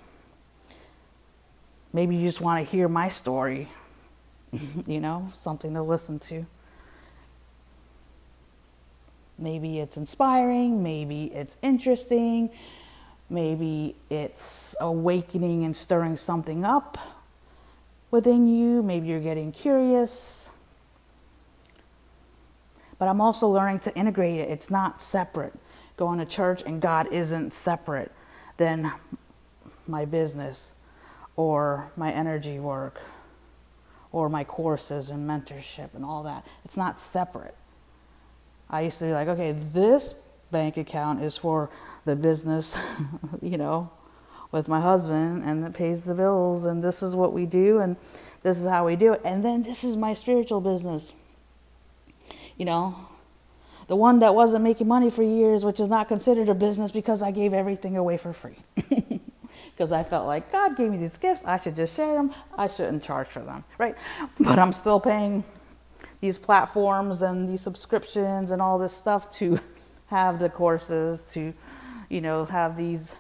Maybe 1.93 2.17
you 2.17 2.28
just 2.28 2.41
want 2.41 2.65
to 2.65 2.69
hear 2.69 2.89
my 2.89 3.08
story, 3.08 3.69
you 4.88 5.00
know, 5.00 5.30
something 5.34 5.74
to 5.74 5.82
listen 5.82 6.19
to. 6.19 6.45
Maybe 9.41 9.80
it's 9.80 9.97
inspiring, 9.97 10.84
maybe 10.84 11.25
it's 11.25 11.58
interesting, 11.63 12.51
maybe 13.27 13.95
it's 14.10 14.75
awakening 14.80 15.65
and 15.65 15.75
stirring 15.75 16.15
something 16.15 16.63
up 16.63 16.97
within 18.12 18.47
you, 18.47 18.84
maybe 18.84 19.08
you're 19.08 19.19
getting 19.19 19.51
curious. 19.51 20.51
But 22.99 23.08
I'm 23.08 23.19
also 23.19 23.47
learning 23.47 23.80
to 23.80 23.95
integrate 23.95 24.39
it, 24.39 24.49
it's 24.49 24.69
not 24.69 25.01
separate. 25.01 25.54
Going 25.97 26.19
to 26.19 26.25
church 26.25 26.62
and 26.63 26.80
God 26.80 27.12
isn't 27.12 27.51
separate. 27.51 28.12
Then 28.58 28.93
my 29.88 30.06
business 30.06 30.75
or 31.36 31.91
my 31.95 32.12
energy 32.12 32.60
work 32.60 33.01
or 34.12 34.30
my 34.30 34.43
courses 34.43 35.10
and 35.10 35.27
mentorship 35.27 35.95
and 35.95 36.06
all 36.06 36.21
that. 36.23 36.45
It's 36.63 36.77
not 36.77 36.99
separate. 36.99 37.56
I 38.72 38.82
used 38.82 39.00
to 39.00 39.06
be 39.06 39.12
like, 39.12 39.28
okay, 39.28 39.52
this 39.52 40.16
bank 40.50 40.78
account 40.78 41.22
is 41.22 41.38
for 41.38 41.70
the 42.06 42.16
business, 42.16 42.78
you 43.42 43.58
know, 43.58 43.92
with 44.52 44.68
my 44.68 44.82
husband 44.82 45.44
and 45.44 45.64
it 45.66 45.74
pays 45.74 46.04
the 46.04 46.16
bills 46.16 46.66
and 46.66 46.84
this 46.84 47.04
is 47.04 47.16
what 47.16 47.34
we 47.34 47.46
do 47.46 47.80
and 47.80 47.98
this 48.42 48.58
is 48.58 48.66
how 48.66 48.86
we 48.86 48.96
do 48.96 49.14
it. 49.14 49.22
And 49.24 49.46
then 49.46 49.62
this 49.62 49.84
is 49.84 49.98
my 49.98 50.14
spiritual 50.14 50.62
business. 50.62 51.14
You 52.58 52.66
know, 52.66 52.96
the 53.88 53.96
one 53.96 54.20
that 54.20 54.34
wasn't 54.34 54.64
making 54.64 54.88
money 54.88 55.10
for 55.10 55.24
years, 55.24 55.66
which 55.66 55.80
is 55.80 55.90
not 55.90 56.08
considered 56.08 56.48
a 56.48 56.54
business 56.56 56.92
because 56.92 57.22
I 57.22 57.32
gave 57.32 57.54
everything 57.54 57.98
away 57.98 58.18
for 58.18 58.34
free. 58.34 58.58
Because 59.82 59.92
I 59.92 60.04
felt 60.04 60.28
like 60.28 60.52
God 60.52 60.78
gave 60.78 60.92
me 60.92 60.98
these 60.98 61.18
gifts, 61.18 61.44
I 61.44 61.60
should 61.60 61.76
just 61.76 61.96
share 61.96 62.14
them, 62.14 62.34
I 62.56 62.68
shouldn't 62.68 63.02
charge 63.02 63.28
for 63.28 63.40
them, 63.40 63.64
right? 63.80 63.96
But 64.40 64.60
I'm 64.60 64.74
still 64.74 65.00
paying 65.00 65.44
these 66.22 66.38
platforms 66.38 67.22
and 67.22 67.50
these 67.50 67.62
subscriptions 67.62 68.52
and 68.52 68.62
all 68.62 68.78
this 68.78 68.96
stuff 68.96 69.32
to 69.32 69.60
have 70.08 70.40
the 70.40 70.50
courses, 70.50 71.24
to, 71.34 71.54
you 72.10 72.22
know, 72.22 72.46
have 72.46 72.78
these 72.78 73.16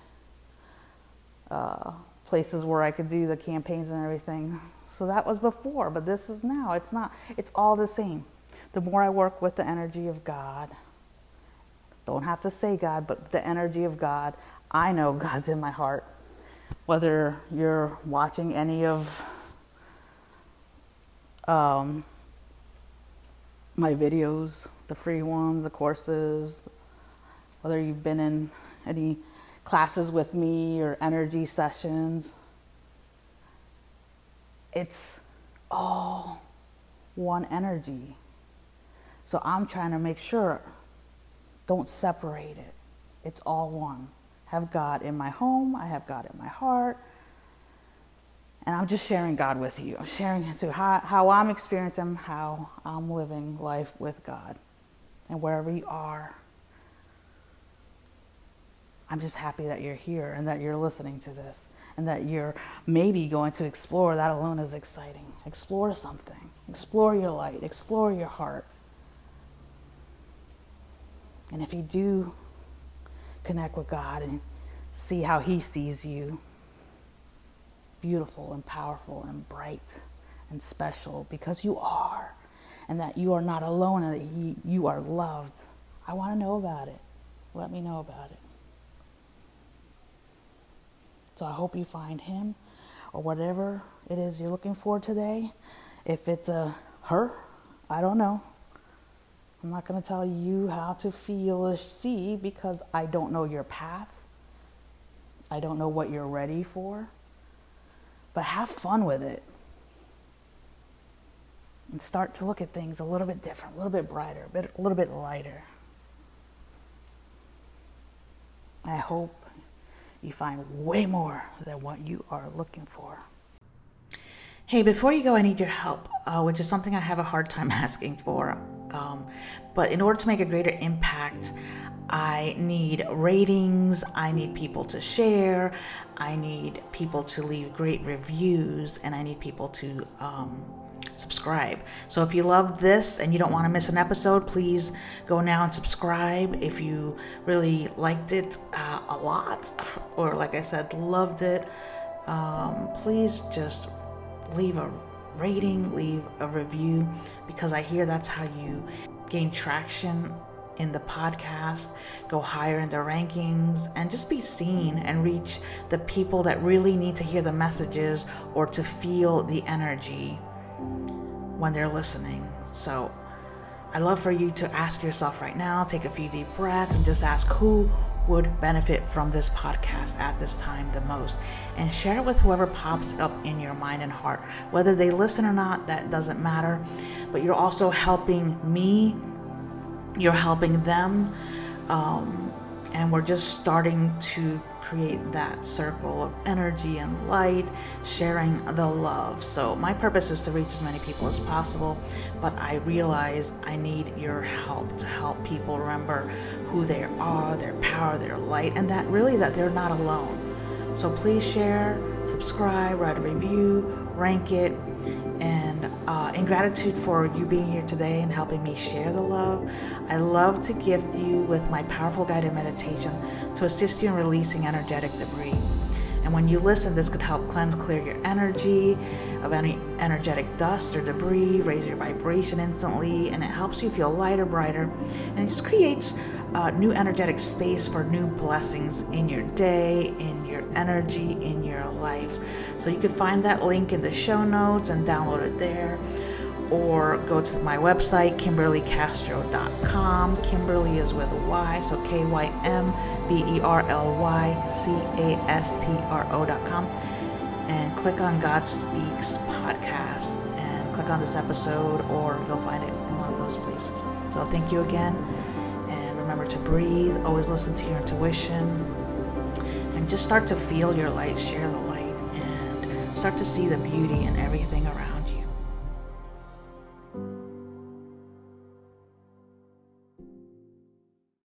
uh, 1.49 1.91
places 2.25 2.63
where 2.63 2.83
I 2.83 2.91
could 2.91 3.09
do 3.09 3.27
the 3.27 3.35
campaigns 3.35 3.89
and 3.89 4.03
everything. 4.05 4.61
So 4.97 5.07
that 5.07 5.25
was 5.25 5.39
before, 5.39 5.89
but 5.89 6.05
this 6.05 6.29
is 6.29 6.43
now. 6.43 6.73
It's 6.73 6.93
not, 6.93 7.11
it's 7.37 7.51
all 7.55 7.75
the 7.75 7.87
same. 7.87 8.23
The 8.73 8.81
more 8.81 9.01
I 9.01 9.09
work 9.09 9.41
with 9.41 9.55
the 9.55 9.67
energy 9.67 10.07
of 10.07 10.23
God, 10.23 10.69
don't 12.05 12.23
have 12.23 12.39
to 12.41 12.51
say 12.51 12.77
God, 12.77 13.07
but 13.07 13.31
the 13.31 13.45
energy 13.45 13.83
of 13.83 13.97
God, 13.97 14.35
I 14.69 14.91
know 14.91 15.13
God's 15.27 15.49
in 15.49 15.59
my 15.59 15.71
heart. 15.71 16.05
Whether 16.85 17.37
you're 17.53 17.97
watching 18.05 18.53
any 18.53 18.85
of 18.85 19.53
um, 21.47 22.05
my 23.81 23.95
videos, 23.95 24.67
the 24.87 24.95
free 24.95 25.23
ones, 25.23 25.63
the 25.63 25.69
courses, 25.69 26.61
whether 27.61 27.81
you've 27.81 28.03
been 28.03 28.19
in 28.19 28.51
any 28.85 29.17
classes 29.63 30.11
with 30.11 30.33
me 30.33 30.81
or 30.81 30.97
energy 31.01 31.45
sessions, 31.45 32.35
it's 34.73 35.27
all 35.69 36.41
one 37.15 37.45
energy. 37.45 38.15
So 39.25 39.41
I'm 39.43 39.65
trying 39.65 39.91
to 39.91 39.99
make 39.99 40.17
sure 40.17 40.61
don't 41.67 41.89
separate 41.89 42.57
it. 42.57 42.73
It's 43.23 43.39
all 43.41 43.69
one. 43.69 44.09
Have 44.45 44.71
God 44.71 45.01
in 45.01 45.17
my 45.17 45.29
home, 45.29 45.75
I 45.75 45.87
have 45.87 46.05
God 46.07 46.27
in 46.31 46.37
my 46.37 46.47
heart. 46.47 46.97
And 48.65 48.75
I'm 48.75 48.87
just 48.87 49.07
sharing 49.07 49.35
God 49.35 49.59
with 49.59 49.79
you. 49.79 49.97
I'm 49.97 50.05
sharing 50.05 50.43
how, 50.43 50.99
how 50.99 51.29
I'm 51.29 51.49
experiencing 51.49 52.15
how 52.15 52.69
I'm 52.85 53.09
living 53.09 53.57
life 53.59 53.93
with 53.99 54.23
God. 54.23 54.57
And 55.29 55.41
wherever 55.41 55.71
you 55.71 55.85
are, 55.87 56.35
I'm 59.09 59.19
just 59.19 59.37
happy 59.37 59.65
that 59.65 59.81
you're 59.81 59.95
here 59.95 60.31
and 60.31 60.47
that 60.47 60.59
you're 60.59 60.77
listening 60.77 61.19
to 61.21 61.31
this 61.31 61.67
and 61.97 62.07
that 62.07 62.25
you're 62.25 62.55
maybe 62.85 63.27
going 63.27 63.51
to 63.53 63.65
explore. 63.65 64.15
That 64.15 64.31
alone 64.31 64.59
is 64.59 64.73
exciting. 64.73 65.25
Explore 65.45 65.93
something, 65.93 66.49
explore 66.69 67.15
your 67.15 67.31
light, 67.31 67.63
explore 67.63 68.13
your 68.13 68.27
heart. 68.27 68.65
And 71.51 71.61
if 71.61 71.73
you 71.73 71.81
do 71.81 72.33
connect 73.43 73.75
with 73.75 73.89
God 73.89 74.21
and 74.21 74.39
see 74.91 75.23
how 75.23 75.39
He 75.39 75.59
sees 75.59 76.05
you, 76.05 76.39
beautiful 78.01 78.53
and 78.53 78.65
powerful 78.65 79.25
and 79.29 79.47
bright 79.47 80.01
and 80.49 80.61
special 80.61 81.25
because 81.29 81.63
you 81.63 81.77
are, 81.77 82.33
and 82.89 82.99
that 82.99 83.17
you 83.17 83.33
are 83.33 83.41
not 83.41 83.63
alone 83.63 84.03
and 84.03 84.13
that 84.13 84.21
he, 84.21 84.55
you 84.65 84.87
are 84.87 84.99
loved. 84.99 85.59
I 86.07 86.13
want 86.13 86.33
to 86.33 86.39
know 86.39 86.57
about 86.57 86.87
it. 86.87 86.99
Let 87.53 87.71
me 87.71 87.79
know 87.79 87.99
about 87.99 88.31
it. 88.31 88.39
So 91.37 91.45
I 91.45 91.53
hope 91.53 91.75
you 91.75 91.85
find 91.85 92.19
him 92.19 92.55
or 93.13 93.23
whatever 93.23 93.81
it 94.09 94.17
is 94.17 94.39
you're 94.39 94.49
looking 94.49 94.75
for 94.75 94.99
today. 94.99 95.51
If 96.05 96.27
it's 96.27 96.49
a 96.49 96.75
her, 97.03 97.31
I 97.89 98.01
don't 98.01 98.17
know. 98.17 98.41
I'm 99.63 99.69
not 99.69 99.85
going 99.85 100.01
to 100.01 100.07
tell 100.07 100.25
you 100.25 100.67
how 100.67 100.93
to 101.01 101.11
feel 101.11 101.57
or 101.57 101.77
see 101.77 102.35
because 102.35 102.81
I 102.93 103.05
don't 103.05 103.31
know 103.31 103.43
your 103.43 103.63
path. 103.63 104.13
I 105.49 105.59
don't 105.59 105.77
know 105.77 105.87
what 105.87 106.09
you're 106.09 106.27
ready 106.27 106.63
for 106.63 107.09
but 108.33 108.43
have 108.43 108.69
fun 108.69 109.05
with 109.05 109.21
it 109.21 109.43
and 111.91 112.01
start 112.01 112.33
to 112.35 112.45
look 112.45 112.61
at 112.61 112.71
things 112.71 112.99
a 112.99 113.03
little 113.03 113.27
bit 113.27 113.41
different, 113.41 113.75
a 113.75 113.77
little 113.77 113.91
bit 113.91 114.09
brighter, 114.09 114.47
a, 114.53 114.81
little 114.81 114.95
bit 114.95 115.11
lighter. 115.11 115.63
I 118.85 118.95
hope 118.95 119.35
you 120.21 120.31
find 120.31 120.63
way 120.85 121.05
more 121.05 121.43
than 121.65 121.81
what 121.81 121.99
you 121.99 122.23
are 122.29 122.49
looking 122.55 122.85
for. 122.85 123.19
Hey, 124.65 124.83
before 124.83 125.11
you 125.11 125.23
go, 125.23 125.35
I 125.35 125.41
need 125.41 125.59
your 125.59 125.69
help, 125.69 126.07
uh, 126.25 126.41
which 126.43 126.59
is 126.59 126.67
something 126.67 126.95
I 126.95 126.99
have 126.99 127.19
a 127.19 127.23
hard 127.23 127.49
time 127.49 127.69
asking 127.71 128.17
for. 128.17 128.57
Um, 128.93 129.25
but 129.73 129.91
in 129.91 130.01
order 130.01 130.19
to 130.19 130.27
make 130.27 130.39
a 130.39 130.45
greater 130.45 130.77
impact, 130.81 131.53
I 132.09 132.55
need 132.57 133.05
ratings, 133.09 134.03
I 134.15 134.31
need 134.31 134.53
people 134.53 134.83
to 134.85 134.99
share, 134.99 135.73
I 136.17 136.35
need 136.35 136.83
people 136.91 137.23
to 137.23 137.41
leave 137.41 137.73
great 137.73 138.01
reviews, 138.01 138.97
and 138.99 139.15
I 139.15 139.23
need 139.23 139.39
people 139.39 139.69
to 139.69 140.05
um, 140.19 140.63
subscribe. 141.15 141.79
So 142.09 142.21
if 142.23 142.33
you 142.33 142.43
love 142.43 142.81
this 142.81 143.19
and 143.19 143.31
you 143.31 143.39
don't 143.39 143.51
want 143.51 143.65
to 143.65 143.69
miss 143.69 143.87
an 143.89 143.97
episode, 143.97 144.45
please 144.45 144.91
go 145.25 145.39
now 145.39 145.63
and 145.63 145.73
subscribe. 145.73 146.61
If 146.61 146.81
you 146.81 147.15
really 147.45 147.87
liked 147.95 148.33
it 148.33 148.57
uh, 148.73 149.01
a 149.09 149.17
lot, 149.17 149.71
or 150.17 150.35
like 150.35 150.53
I 150.53 150.61
said, 150.61 150.93
loved 150.93 151.41
it, 151.41 151.65
um, 152.27 152.89
please 153.03 153.41
just 153.53 153.89
leave 154.55 154.77
a 154.77 154.91
rating, 155.37 155.93
leave 155.95 156.23
a 156.39 156.47
review, 156.47 157.07
because 157.47 157.73
I 157.73 157.81
hear 157.81 158.05
that's 158.05 158.27
how 158.27 158.43
you 158.43 158.85
gain 159.29 159.51
traction 159.51 160.33
in 160.77 160.91
the 160.91 160.99
podcast, 161.01 161.89
go 162.27 162.39
higher 162.39 162.79
in 162.79 162.89
the 162.89 162.97
rankings, 162.97 163.87
and 163.95 164.09
just 164.09 164.29
be 164.29 164.41
seen 164.41 164.97
and 164.99 165.23
reach 165.23 165.59
the 165.89 165.99
people 165.99 166.41
that 166.43 166.61
really 166.63 166.95
need 166.95 167.15
to 167.15 167.23
hear 167.23 167.41
the 167.41 167.51
messages 167.51 168.25
or 168.55 168.65
to 168.67 168.83
feel 168.83 169.43
the 169.43 169.63
energy 169.67 170.29
when 171.57 171.71
they're 171.73 171.87
listening. 171.87 172.47
So 172.73 173.11
I 173.93 173.99
love 173.99 174.19
for 174.19 174.31
you 174.31 174.51
to 174.51 174.71
ask 174.71 175.03
yourself 175.03 175.41
right 175.41 175.55
now, 175.55 175.83
take 175.83 176.05
a 176.05 176.09
few 176.09 176.29
deep 176.29 176.47
breaths, 176.55 176.95
and 176.95 177.05
just 177.05 177.23
ask 177.23 177.47
who 177.47 177.91
would 178.27 178.59
benefit 178.61 179.07
from 179.07 179.31
this 179.31 179.49
podcast 179.49 180.19
at 180.19 180.37
this 180.39 180.55
time 180.55 180.91
the 180.91 181.01
most. 181.01 181.37
And 181.77 181.91
share 181.91 182.17
it 182.17 182.25
with 182.25 182.39
whoever 182.39 182.67
pops 182.67 183.13
up 183.13 183.31
in 183.45 183.59
your 183.59 183.73
mind 183.73 184.01
and 184.03 184.11
heart. 184.11 184.41
Whether 184.71 184.95
they 184.95 185.11
listen 185.11 185.45
or 185.45 185.53
not 185.53 185.87
that 185.87 186.09
doesn't 186.09 186.41
matter. 186.41 186.83
But 187.31 187.43
you're 187.43 187.53
also 187.53 187.89
helping 187.89 188.57
me. 188.63 189.15
You're 190.17 190.33
helping 190.33 190.81
them. 190.83 191.33
Um, 191.89 192.53
and 192.93 193.11
we're 193.11 193.21
just 193.21 193.59
starting 193.59 194.13
to 194.19 194.61
create 194.81 195.31
that 195.31 195.65
circle 195.65 196.23
of 196.23 196.33
energy 196.45 196.97
and 196.97 197.27
light, 197.29 197.65
sharing 198.03 198.63
the 198.75 198.85
love. 198.85 199.43
So, 199.43 199.75
my 199.75 199.93
purpose 199.93 200.31
is 200.31 200.41
to 200.41 200.51
reach 200.51 200.67
as 200.67 200.81
many 200.81 200.99
people 200.99 201.27
as 201.27 201.39
possible, 201.39 201.97
but 202.41 202.57
I 202.57 202.77
realize 202.77 203.53
I 203.63 203.77
need 203.77 204.17
your 204.17 204.41
help 204.41 204.97
to 204.97 205.05
help 205.05 205.41
people 205.45 205.79
remember 205.79 206.27
who 206.65 206.85
they 206.85 207.03
are, 207.19 207.55
their 207.55 207.75
power, 207.75 208.17
their 208.17 208.37
light, 208.37 208.73
and 208.75 208.89
that 208.89 209.05
really 209.07 209.37
that 209.37 209.53
they're 209.53 209.69
not 209.69 209.91
alone. 209.91 210.37
So, 210.95 211.09
please 211.09 211.49
share, 211.49 211.97
subscribe, 212.25 212.99
write 212.99 213.17
a 213.17 213.21
review, 213.21 214.00
rank 214.21 214.51
it, 214.51 214.71
and 215.41 215.91
uh, 216.07 216.31
in 216.35 216.45
gratitude 216.45 216.95
for 216.95 217.25
you 217.35 217.43
being 217.45 217.69
here 217.69 217.81
today 217.87 218.21
and 218.21 218.31
helping 218.31 218.61
me 218.61 218.75
share 218.75 219.11
the 219.11 219.21
love, 219.21 219.67
I 220.09 220.17
love 220.17 220.61
to 220.61 220.73
gift 220.73 221.15
you 221.15 221.37
with 221.41 221.67
my 221.71 221.81
powerful 221.83 222.23
guided 222.23 222.53
meditation 222.53 223.11
to 223.55 223.65
assist 223.65 224.03
you 224.03 224.09
in 224.09 224.13
releasing 224.13 224.67
energetic 224.67 225.11
debris. 225.17 225.60
And 226.31 226.45
when 226.45 226.47
you 226.47 226.59
listen, 226.59 226.95
this 226.95 227.09
could 227.09 227.21
help 227.21 227.45
cleanse, 227.49 227.75
clear 227.75 228.01
your 228.01 228.15
energy 228.25 228.97
of 229.43 229.51
any 229.51 229.77
energetic 229.99 230.45
dust 230.55 230.95
or 230.95 231.03
debris, 231.03 231.59
raise 231.59 231.85
your 231.85 231.97
vibration 231.97 232.57
instantly, 232.61 233.31
and 233.31 233.43
it 233.43 233.47
helps 233.47 233.83
you 233.83 233.89
feel 233.89 234.09
lighter, 234.09 234.45
brighter, 234.45 234.89
and 235.25 235.39
it 235.39 235.47
just 235.47 235.65
creates 235.65 236.17
a 236.53 236.71
new 236.71 236.93
energetic 236.93 237.37
space 237.37 237.85
for 237.85 238.05
new 238.05 238.27
blessings 238.27 239.01
in 239.11 239.27
your 239.27 239.43
day, 239.55 240.13
in 240.19 240.45
your 240.45 240.63
energy, 240.73 241.33
in 241.41 241.65
your 241.65 241.83
life. 241.95 242.39
So 242.77 242.89
you 242.89 242.99
can 242.99 243.09
find 243.09 243.43
that 243.43 243.65
link 243.65 243.91
in 243.91 243.99
the 243.99 244.09
show 244.09 244.45
notes 244.45 244.89
and 244.89 245.05
download 245.05 245.41
it 245.41 245.59
there. 245.59 245.99
or 246.71 247.17
go 247.27 247.41
to 247.41 247.59
my 247.59 247.77
website, 247.77 248.37
kymberlycastro.com. 248.39 250.37
Kymberly 250.37 250.97
is 250.97 251.13
with 251.13 251.29
a 251.31 251.47
Y, 251.47 251.81
so 251.81 252.01
K 252.07 252.25
Y 252.25 252.45
M 252.63 252.93
B 253.31 253.45
E 253.55 253.61
R 253.61 253.87
L 253.87 254.13
Y 254.19 254.67
C 254.67 254.91
A 254.91 255.37
S 255.47 255.71
T 255.79 255.87
R 256.09 256.27
O.com. 256.31 256.85
And 257.69 257.95
click 257.95 258.19
on 258.19 258.37
God 258.41 258.67
Speaks 258.67 259.37
podcast 259.37 260.45
and 260.57 260.93
click 260.93 261.09
on 261.09 261.21
this 261.21 261.35
episode, 261.35 262.01
or 262.09 262.43
you'll 262.47 262.61
find 262.63 262.83
it 262.83 262.89
in 262.89 263.17
one 263.17 263.31
of 263.31 263.39
those 263.39 263.55
places. 263.55 264.03
So 264.33 264.45
thank 264.51 264.69
you 264.71 264.81
again. 264.81 265.15
And 265.87 266.17
remember 266.17 266.45
to 266.45 266.57
breathe, 266.59 267.15
always 267.23 267.47
listen 267.47 267.73
to 267.75 267.83
your 267.85 267.99
intuition, 267.99 268.67
and 269.95 270.09
just 270.09 270.23
start 270.23 270.45
to 270.49 270.55
feel 270.57 270.93
your 270.93 271.09
light, 271.09 271.39
share 271.39 271.69
the 271.69 271.77
light, 271.77 272.15
and 272.33 273.17
start 273.17 273.37
to 273.37 273.45
see 273.45 273.69
the 273.69 273.77
beauty 273.77 274.23
in 274.25 274.35
everything 274.37 274.85
around 274.87 275.10